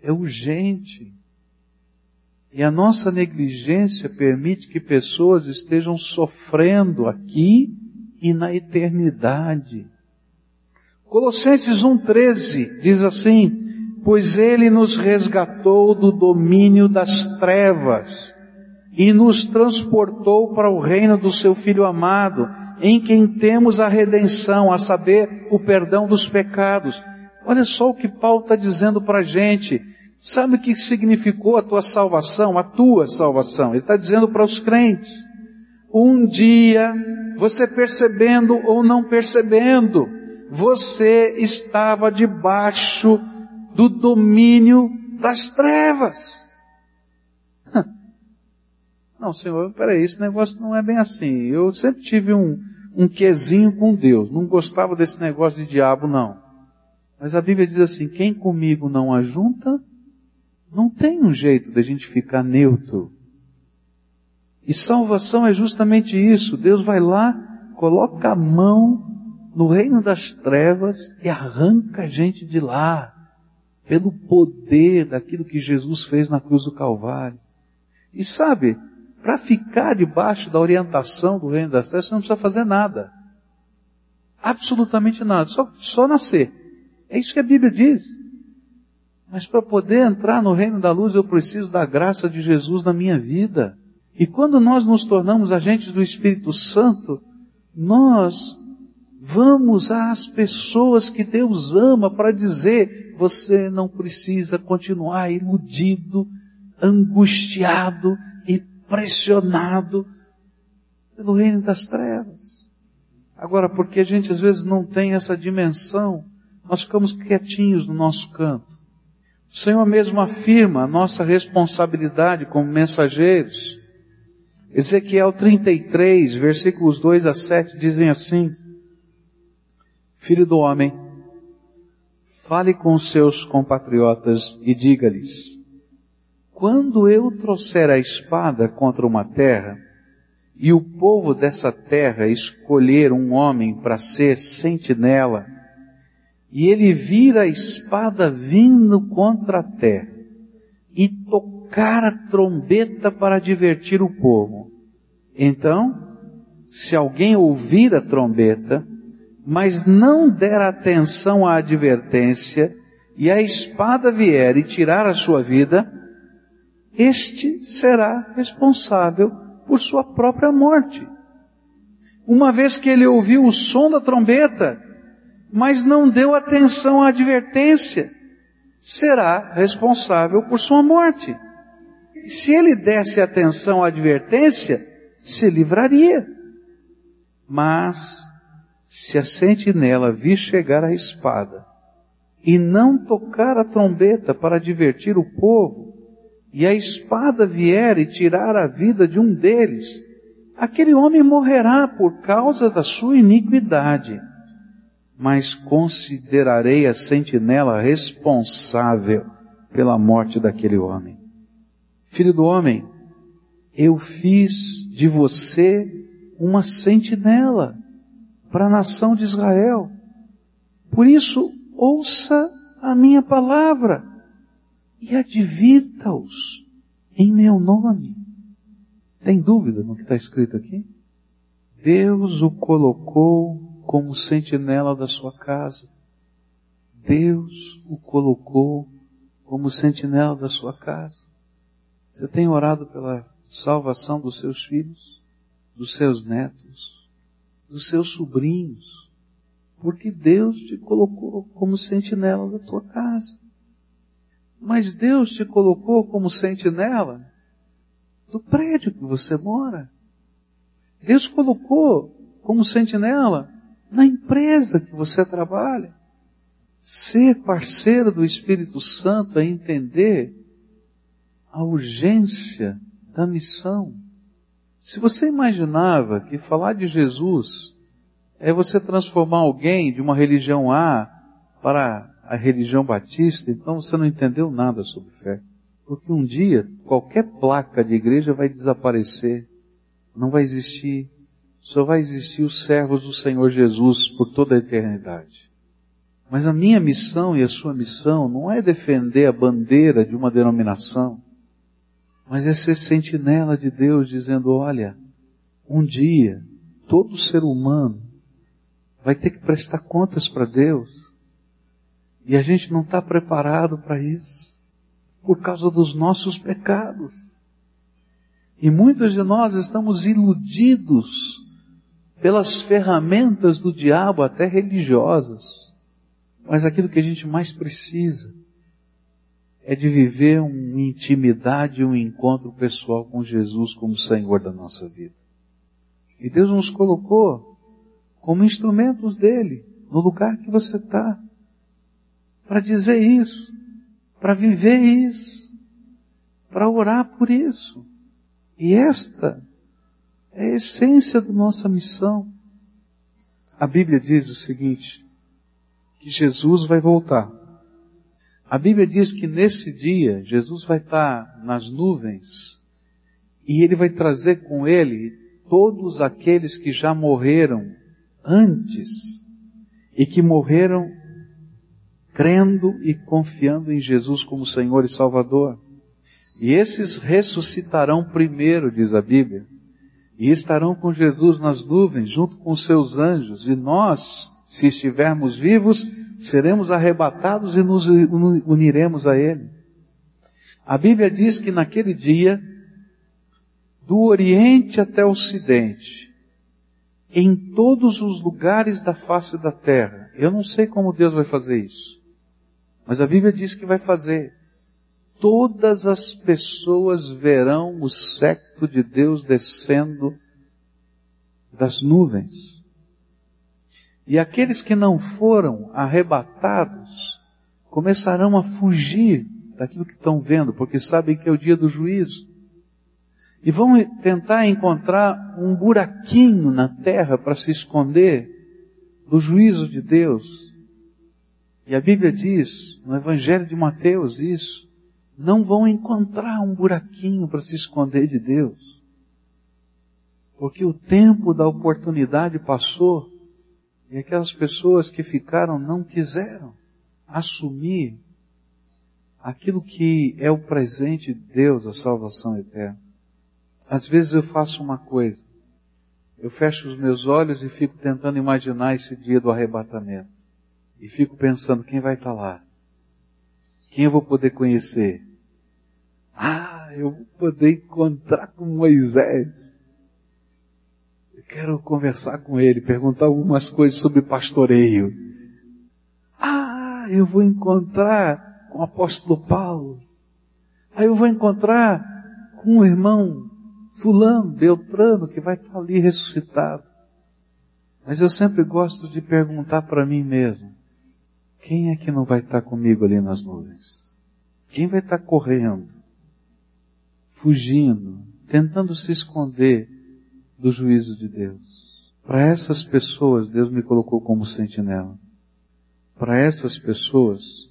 [0.02, 1.14] é urgente.
[2.52, 7.74] E a nossa negligência permite que pessoas estejam sofrendo aqui
[8.22, 9.88] e na eternidade.
[11.06, 13.65] Colossenses 1,13 diz assim:
[14.06, 18.36] Pois ele nos resgatou do domínio das trevas
[18.96, 22.48] e nos transportou para o reino do seu Filho amado,
[22.80, 27.04] em quem temos a redenção, a saber, o perdão dos pecados.
[27.48, 29.82] Olha só o que Paulo está dizendo para a gente.
[30.20, 33.72] Sabe o que significou a tua salvação, a tua salvação?
[33.72, 35.12] Ele está dizendo para os crentes.
[35.92, 36.94] Um dia,
[37.38, 40.08] você percebendo ou não percebendo,
[40.52, 43.20] você estava debaixo
[43.76, 46.46] do domínio das trevas.
[49.20, 51.48] Não, Senhor, peraí, esse negócio não é bem assim.
[51.48, 52.60] Eu sempre tive um,
[52.96, 54.32] um quesinho com Deus.
[54.32, 56.38] Não gostava desse negócio de diabo, não.
[57.20, 59.82] Mas a Bíblia diz assim, quem comigo não ajunta,
[60.72, 63.12] não tem um jeito de a gente ficar neutro.
[64.68, 66.58] E salvação é justamente isso.
[66.58, 67.34] Deus vai lá,
[67.76, 69.06] coloca a mão
[69.56, 73.15] no reino das trevas e arranca a gente de lá.
[73.88, 77.40] Pelo poder daquilo que Jesus fez na cruz do Calvário.
[78.14, 78.78] E sabe,
[79.22, 83.12] para ficar debaixo da orientação do reino das trevas, você não precisa fazer nada.
[84.42, 85.50] Absolutamente nada.
[85.50, 86.52] Só, só nascer.
[87.10, 88.04] É isso que a Bíblia diz.
[89.32, 92.94] Mas para poder entrar no reino da luz, eu preciso da graça de Jesus na
[92.94, 93.78] minha vida.
[94.18, 97.22] E quando nós nos tornamos agentes do Espírito Santo,
[97.76, 98.58] nós
[99.28, 106.28] vamos às pessoas que Deus ama para dizer: você não precisa continuar iludido,
[106.80, 108.16] angustiado,
[108.88, 110.06] pressionado
[111.16, 112.40] pelo reino das trevas.
[113.36, 116.24] Agora, porque a gente às vezes não tem essa dimensão,
[116.64, 118.76] nós ficamos quietinhos no nosso canto.
[119.50, 123.80] O Senhor mesmo afirma a nossa responsabilidade como mensageiros.
[124.72, 128.56] Ezequiel 33, versículos 2 a 7 dizem assim:
[130.26, 130.92] Filho do homem,
[132.32, 135.64] fale com seus compatriotas e diga-lhes:
[136.52, 139.78] quando eu trouxer a espada contra uma terra,
[140.56, 145.46] e o povo dessa terra escolher um homem para ser sentinela,
[146.52, 150.10] e ele vir a espada vindo contra a terra,
[150.96, 154.72] e tocar a trombeta para divertir o povo.
[155.38, 156.18] Então,
[156.68, 158.95] se alguém ouvir a trombeta,
[159.46, 162.76] mas não der atenção à advertência,
[163.16, 165.90] e a espada vier e tirar a sua vida,
[166.98, 169.32] este será responsável
[169.68, 171.08] por sua própria morte.
[172.28, 174.82] Uma vez que ele ouviu o som da trombeta,
[175.52, 178.10] mas não deu atenção à advertência,
[178.82, 181.38] será responsável por sua morte.
[182.28, 184.80] Se ele desse atenção à advertência,
[185.20, 186.26] se livraria.
[187.48, 188.24] Mas,
[188.98, 191.66] se a sentinela vir chegar a espada
[192.42, 195.94] e não tocar a trombeta para divertir o povo,
[196.54, 200.02] e a espada vier e tirar a vida de um deles,
[200.56, 204.22] aquele homem morrerá por causa da sua iniquidade.
[205.18, 209.26] Mas considerarei a sentinela responsável
[209.74, 211.18] pela morte daquele homem.
[212.06, 212.88] Filho do homem,
[213.76, 215.86] eu fiz de você
[216.40, 217.76] uma sentinela
[218.56, 219.92] para a nação de Israel.
[220.90, 222.50] Por isso, ouça
[222.82, 224.02] a minha palavra
[224.98, 226.66] e advirta-os
[227.18, 228.16] em meu nome.
[229.20, 230.86] Tem dúvida no que está escrito aqui?
[231.84, 235.90] Deus o colocou como sentinela da sua casa.
[237.06, 238.88] Deus o colocou
[239.44, 241.24] como sentinela da sua casa.
[242.08, 245.22] Você tem orado pela salvação dos seus filhos,
[245.76, 246.95] dos seus netos,
[247.70, 249.12] dos seus sobrinhos,
[249.80, 253.38] porque Deus te colocou como sentinela da tua casa.
[254.60, 257.26] Mas Deus te colocou como sentinela
[258.32, 259.92] do prédio que você mora.
[261.02, 262.10] Deus colocou
[262.42, 263.52] como sentinela
[263.92, 265.94] na empresa que você trabalha.
[266.82, 270.34] Ser parceiro do Espírito Santo é entender
[271.52, 272.80] a urgência
[273.14, 273.96] da missão.
[274.86, 277.74] Se você imaginava que falar de Jesus
[278.40, 281.10] é você transformar alguém de uma religião A
[281.60, 285.42] para a religião batista, então você não entendeu nada sobre fé.
[285.88, 289.50] Porque um dia qualquer placa de igreja vai desaparecer,
[290.16, 291.10] não vai existir,
[291.62, 295.50] só vai existir os servos do Senhor Jesus por toda a eternidade.
[296.30, 300.30] Mas a minha missão e a sua missão não é defender a bandeira de uma
[300.30, 301.20] denominação,
[302.28, 304.98] mas é ser sentinela de Deus dizendo, olha,
[305.70, 306.44] um dia
[306.88, 308.02] todo ser humano
[309.04, 310.90] vai ter que prestar contas para Deus.
[312.26, 314.60] E a gente não está preparado para isso,
[315.22, 317.14] por causa dos nossos pecados.
[318.60, 321.44] E muitos de nós estamos iludidos
[322.20, 325.76] pelas ferramentas do diabo, até religiosas.
[326.44, 328.34] Mas aquilo que a gente mais precisa
[329.68, 335.16] é de viver uma intimidade, um encontro pessoal com Jesus como Senhor da nossa vida.
[336.20, 337.58] E Deus nos colocou
[338.22, 341.20] como instrumentos dele, no lugar que você está,
[342.48, 343.52] para dizer isso,
[344.22, 345.52] para viver isso,
[346.52, 347.84] para orar por isso.
[348.58, 349.44] E esta
[350.32, 352.32] é a essência da nossa missão.
[353.60, 355.04] A Bíblia diz o seguinte,
[356.00, 357.45] que Jesus vai voltar.
[358.50, 362.62] A Bíblia diz que nesse dia Jesus vai estar nas nuvens
[363.48, 365.12] e ele vai trazer com ele
[365.50, 367.72] todos aqueles que já morreram
[368.24, 368.90] antes
[369.96, 370.92] e que morreram
[372.14, 375.60] crendo e confiando em Jesus como Senhor e Salvador.
[376.40, 379.46] E esses ressuscitarão primeiro, diz a Bíblia,
[380.18, 385.86] e estarão com Jesus nas nuvens, junto com seus anjos, e nós, se estivermos vivos,
[386.20, 389.50] seremos arrebatados e nos uniremos a Ele.
[390.66, 392.42] A Bíblia diz que naquele dia,
[393.86, 396.12] do Oriente até o Ocidente,
[397.12, 400.12] em todos os lugares da face da terra.
[400.16, 402.02] Eu não sei como Deus vai fazer isso.
[402.86, 404.34] Mas a Bíblia diz que vai fazer.
[405.20, 410.18] Todas as pessoas verão o secto de Deus descendo
[411.54, 412.55] das nuvens.
[414.08, 417.20] E aqueles que não foram arrebatados
[417.70, 419.26] começarão a fugir
[419.58, 422.36] daquilo que estão vendo, porque sabem que é o dia do juízo
[423.46, 428.28] e vão tentar encontrar um buraquinho na terra para se esconder
[429.08, 430.52] do juízo de Deus.
[431.68, 434.68] E a Bíblia diz, no Evangelho de Mateus, isso,
[435.16, 438.82] não vão encontrar um buraquinho para se esconder de Deus.
[440.40, 443.12] Porque o tempo da oportunidade passou
[443.90, 446.54] e aquelas pessoas que ficaram não quiseram
[447.08, 447.98] assumir
[449.22, 452.80] aquilo que é o presente de Deus, a salvação eterna.
[453.70, 455.24] Às vezes eu faço uma coisa.
[456.18, 460.10] Eu fecho os meus olhos e fico tentando imaginar esse dia do arrebatamento.
[460.80, 462.44] E fico pensando quem vai estar lá.
[463.70, 465.04] Quem eu vou poder conhecer?
[466.16, 469.55] Ah, eu vou poder encontrar com Moisés.
[471.28, 474.94] Quero conversar com ele, perguntar algumas coisas sobre pastoreio.
[476.20, 479.80] Ah, eu vou encontrar com o apóstolo Paulo.
[480.76, 481.84] Aí eu vou encontrar
[482.38, 483.30] com um irmão
[483.76, 486.64] fulano, Beltrano, que vai estar ali ressuscitado.
[487.86, 490.54] Mas eu sempre gosto de perguntar para mim mesmo,
[491.40, 493.84] quem é que não vai estar comigo ali nas nuvens?
[494.50, 495.68] Quem vai estar correndo,
[497.10, 499.75] fugindo, tentando se esconder
[500.46, 501.92] do juízo de Deus?
[502.06, 504.96] Para essas pessoas, Deus me colocou como sentinela.
[505.98, 507.50] Para essas pessoas,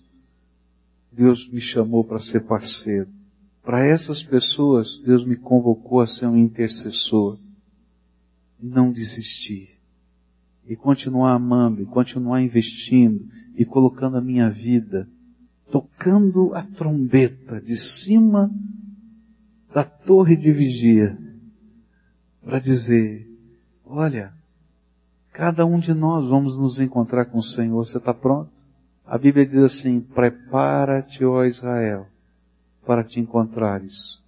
[1.11, 3.09] Deus me chamou para ser parceiro.
[3.65, 7.37] Para essas pessoas, Deus me convocou a ser um intercessor.
[8.63, 9.71] Não desistir.
[10.65, 15.09] E continuar amando, e continuar investindo, e colocando a minha vida,
[15.69, 18.49] tocando a trombeta de cima
[19.75, 21.24] da torre de vigia,
[22.45, 23.27] para dizer,
[23.85, 24.33] olha,
[25.33, 28.51] cada um de nós vamos nos encontrar com o Senhor, você está pronto?
[29.07, 32.07] A Bíblia diz assim, prepara-te, ó Israel,
[32.87, 34.23] para te encontrares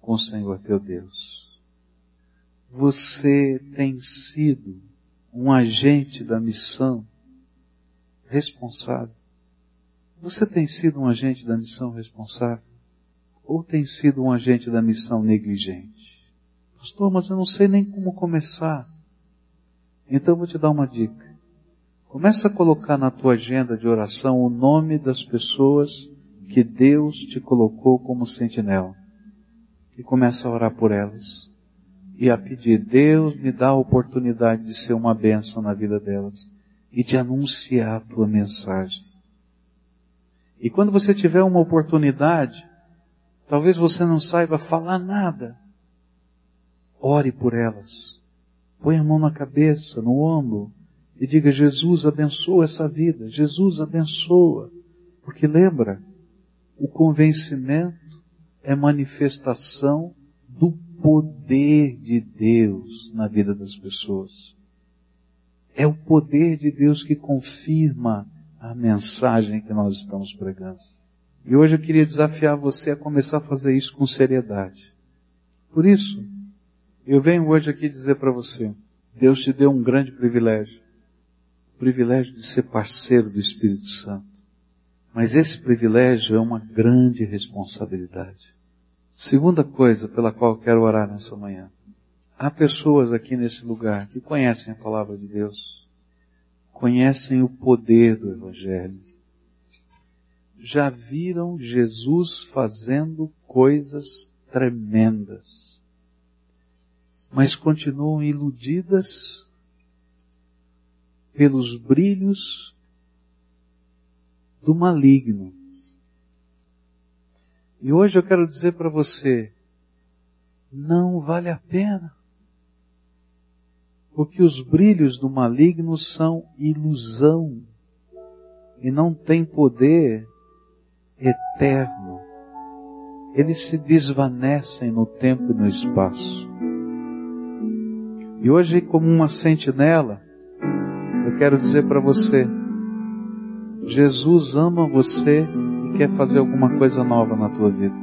[0.00, 1.60] com o Senhor teu Deus.
[2.70, 4.80] Você tem sido
[5.32, 7.06] um agente da missão
[8.28, 9.14] responsável.
[10.20, 12.62] Você tem sido um agente da missão responsável?
[13.44, 16.11] Ou tem sido um agente da missão negligente?
[16.82, 18.88] Pastor, mas eu não sei nem como começar.
[20.10, 21.32] Então eu vou te dar uma dica.
[22.08, 26.10] Começa a colocar na tua agenda de oração o nome das pessoas
[26.48, 28.96] que Deus te colocou como sentinela.
[29.96, 31.48] E começa a orar por elas.
[32.18, 36.50] E a pedir, Deus me dá a oportunidade de ser uma bênção na vida delas.
[36.90, 39.04] E de anunciar a tua mensagem.
[40.58, 42.66] E quando você tiver uma oportunidade,
[43.46, 45.61] talvez você não saiba falar nada.
[47.04, 48.22] Ore por elas.
[48.80, 50.72] Põe a mão na cabeça, no ombro,
[51.20, 53.28] e diga: Jesus abençoa essa vida.
[53.28, 54.70] Jesus abençoa.
[55.24, 56.00] Porque lembra,
[56.78, 58.22] o convencimento
[58.62, 60.14] é manifestação
[60.48, 64.56] do poder de Deus na vida das pessoas.
[65.74, 68.28] É o poder de Deus que confirma
[68.60, 70.78] a mensagem que nós estamos pregando.
[71.44, 74.92] E hoje eu queria desafiar você a começar a fazer isso com seriedade.
[75.72, 76.24] Por isso,
[77.06, 78.72] eu venho hoje aqui dizer para você,
[79.14, 80.80] Deus te deu um grande privilégio.
[81.74, 84.26] O privilégio de ser parceiro do Espírito Santo.
[85.12, 88.54] Mas esse privilégio é uma grande responsabilidade.
[89.14, 91.70] Segunda coisa pela qual quero orar nessa manhã.
[92.38, 95.88] Há pessoas aqui nesse lugar que conhecem a palavra de Deus,
[96.72, 98.98] conhecem o poder do Evangelho.
[100.58, 105.61] Já viram Jesus fazendo coisas tremendas,
[107.32, 109.48] mas continuam iludidas
[111.32, 112.76] pelos brilhos
[114.60, 115.52] do maligno.
[117.80, 119.52] E hoje eu quero dizer para você,
[120.70, 122.14] não vale a pena
[124.14, 127.62] porque os brilhos do maligno são ilusão
[128.78, 130.28] e não têm poder
[131.18, 132.20] eterno.
[133.34, 136.51] Eles se desvanecem no tempo e no espaço.
[138.42, 140.20] E hoje, como uma sentinela,
[141.26, 142.44] eu quero dizer para você,
[143.84, 145.46] Jesus ama você
[145.86, 147.94] e quer fazer alguma coisa nova na tua vida.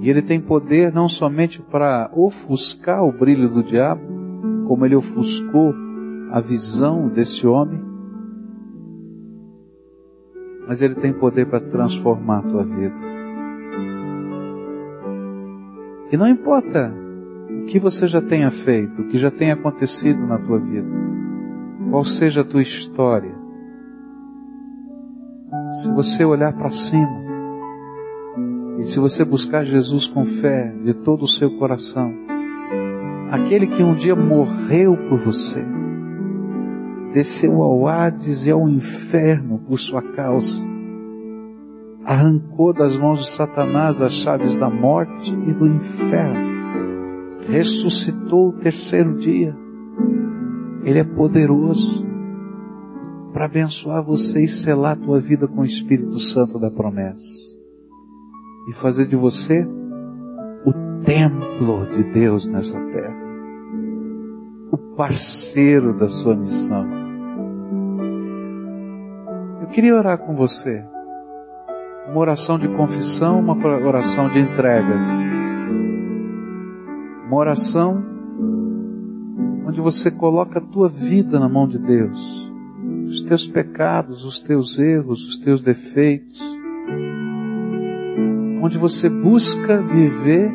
[0.00, 4.02] E ele tem poder não somente para ofuscar o brilho do diabo,
[4.68, 5.74] como ele ofuscou
[6.30, 7.82] a visão desse homem,
[10.68, 12.94] mas ele tem poder para transformar a tua vida.
[16.12, 17.01] E não importa
[17.62, 20.88] o que você já tenha feito, o que já tenha acontecido na tua vida,
[21.90, 23.32] qual seja a tua história,
[25.80, 27.22] se você olhar para cima,
[28.78, 32.12] e se você buscar Jesus com fé de todo o seu coração,
[33.30, 35.64] aquele que um dia morreu por você,
[37.14, 40.60] desceu ao Hades e ao inferno por sua causa,
[42.04, 46.51] arrancou das mãos de Satanás as chaves da morte e do inferno,
[47.48, 49.56] ressuscitou o terceiro dia,
[50.84, 52.04] Ele é poderoso
[53.32, 57.52] para abençoar você e selar a tua vida com o Espírito Santo da promessa
[58.68, 59.66] e fazer de você
[60.64, 63.22] o templo de Deus nessa terra
[64.72, 66.86] o parceiro da sua missão.
[69.60, 70.82] Eu queria orar com você.
[72.08, 73.54] Uma oração de confissão, uma
[73.86, 75.31] oração de entrega.
[77.32, 78.04] Uma oração
[79.66, 82.52] onde você coloca a tua vida na mão de Deus.
[83.06, 86.42] Os teus pecados, os teus erros, os teus defeitos.
[88.60, 90.52] Onde você busca viver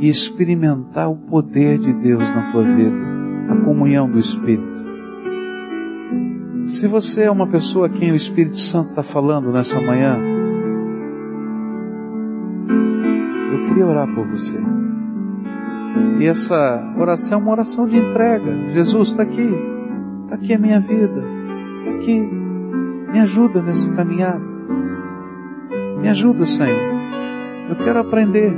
[0.00, 2.96] e experimentar o poder de Deus na tua vida,
[3.50, 4.82] a comunhão do Espírito.
[6.64, 10.16] Se você é uma pessoa a quem o Espírito Santo está falando nessa manhã,
[13.52, 14.58] eu queria orar por você.
[16.20, 18.72] E essa oração é uma oração de entrega.
[18.72, 19.50] Jesus está aqui,
[20.24, 21.24] está aqui a minha vida,
[21.78, 22.20] está aqui,
[23.12, 24.40] me ajuda nesse caminhar.
[26.00, 26.96] Me ajuda, Senhor.
[27.68, 28.52] Eu quero aprender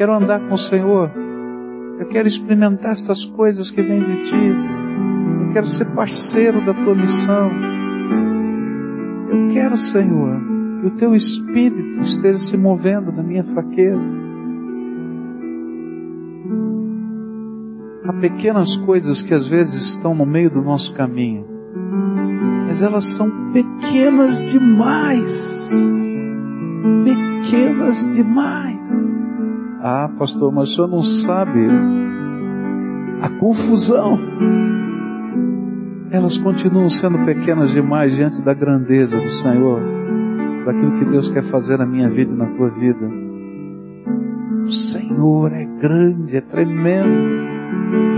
[0.00, 1.10] quero andar com o Senhor.
[1.98, 4.34] Eu quero experimentar estas coisas que vêm de Ti.
[5.44, 7.50] Eu quero ser parceiro da Tua missão.
[9.30, 10.40] Eu quero, Senhor,
[10.80, 14.29] que o Teu Espírito esteja se movendo na minha fraqueza.
[18.12, 21.46] Pequenas coisas que às vezes estão no meio do nosso caminho,
[22.66, 25.70] mas elas são pequenas demais.
[27.04, 29.20] Pequenas demais.
[29.82, 31.68] Ah, pastor, mas o senhor não sabe
[33.22, 34.18] a confusão,
[36.10, 39.80] elas continuam sendo pequenas demais diante da grandeza do Senhor,
[40.64, 43.10] daquilo que Deus quer fazer na minha vida e na tua vida.
[44.64, 47.39] O Senhor é grande, é tremendo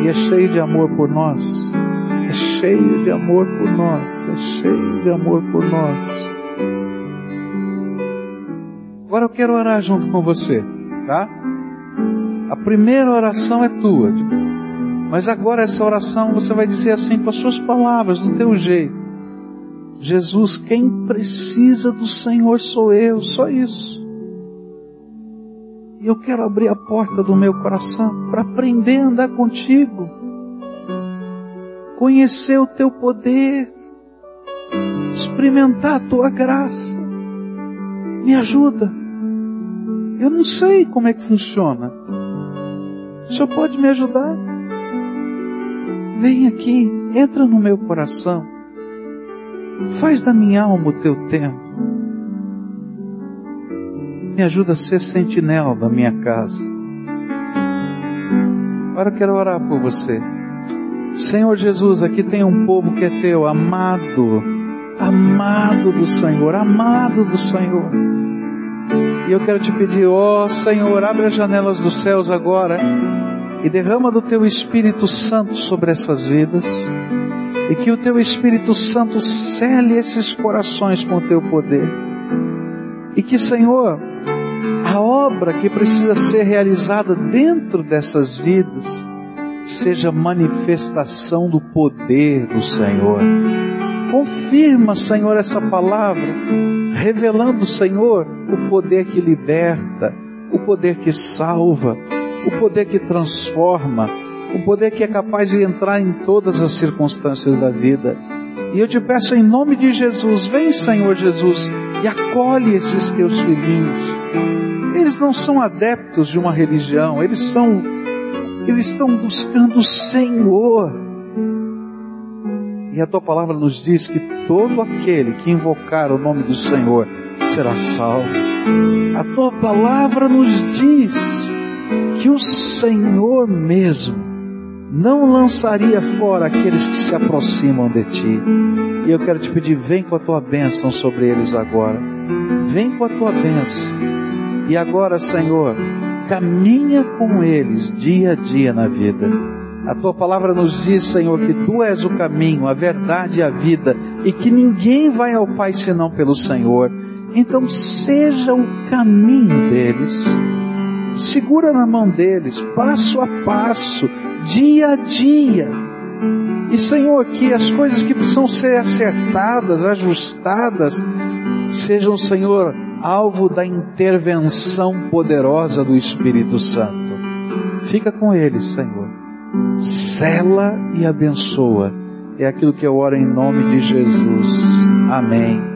[0.03, 1.71] e é cheio de amor por nós.
[2.29, 6.31] É cheio de amor por nós, é cheio de amor por nós.
[9.07, 10.65] Agora eu quero orar junto com você,
[11.07, 11.29] tá?
[12.51, 14.11] A primeira oração é tua,
[15.11, 18.95] mas agora essa oração você vai dizer assim com as suas palavras, do teu jeito.
[20.01, 24.02] Jesus, quem precisa do Senhor sou eu, só isso.
[26.05, 30.11] Eu quero abrir a porta do meu coração para aprender a andar contigo,
[31.97, 33.73] conhecer o teu poder,
[35.13, 37.01] experimentar a tua graça.
[38.25, 38.93] Me ajuda.
[40.19, 41.93] Eu não sei como é que funciona.
[43.29, 44.37] O Senhor pode me ajudar?
[46.19, 48.45] Vem aqui, entra no meu coração.
[50.01, 51.72] Faz da minha alma o teu templo.
[54.35, 56.65] Me ajuda a ser sentinela da minha casa.
[58.93, 60.21] Agora eu quero orar por você.
[61.15, 64.43] Senhor Jesus, aqui tem um povo que é teu, amado,
[64.99, 67.91] amado do Senhor, amado do Senhor.
[69.29, 72.79] E eu quero te pedir, ó oh, Senhor, abre as janelas dos céus agora
[73.63, 76.65] e derrama do teu Espírito Santo sobre essas vidas,
[77.71, 81.89] e que o teu Espírito Santo cele esses corações com o teu poder,
[83.15, 84.12] e que, Senhor,
[84.85, 88.85] a obra que precisa ser realizada dentro dessas vidas
[89.65, 93.21] seja manifestação do poder do Senhor.
[94.11, 96.35] Confirma, Senhor, essa palavra,
[96.95, 100.15] revelando, Senhor, o poder que liberta,
[100.53, 101.97] o poder que salva,
[102.47, 104.11] o poder que transforma,
[104.55, 108.17] o poder que é capaz de entrar em todas as circunstâncias da vida.
[108.75, 111.71] E eu te peço em nome de Jesus, vem Senhor Jesus
[112.03, 114.05] e acolhe esses teus filhinhos.
[114.95, 117.83] Eles não são adeptos de uma religião, eles são,
[118.67, 120.93] eles estão buscando o Senhor.
[122.93, 127.07] E a tua palavra nos diz que todo aquele que invocar o nome do Senhor
[127.49, 128.29] será salvo.
[129.17, 131.51] A tua palavra nos diz
[132.21, 134.32] que o Senhor mesmo
[134.93, 138.41] não lançaria fora aqueles que se aproximam de ti.
[139.07, 141.99] E eu quero te pedir, vem com a tua bênção sobre eles agora.
[142.61, 143.97] Vem com a tua bênção.
[144.69, 145.75] E agora, Senhor,
[146.29, 149.31] caminha com eles dia a dia na vida.
[149.87, 153.49] A tua palavra nos diz, Senhor, que tu és o caminho, a verdade e a
[153.49, 156.93] vida, e que ninguém vai ao Pai senão pelo Senhor.
[157.35, 160.27] Então, seja o caminho deles
[161.17, 164.09] segura na mão deles, passo a passo,
[164.45, 165.69] dia a dia.
[166.71, 171.05] E Senhor, que as coisas que precisam ser acertadas, ajustadas,
[171.71, 177.13] sejam, Senhor, alvo da intervenção poderosa do Espírito Santo.
[177.83, 179.09] Fica com eles, Senhor.
[179.77, 181.93] Sela e abençoa.
[182.39, 184.87] É aquilo que eu oro em nome de Jesus.
[185.11, 185.72] Amém.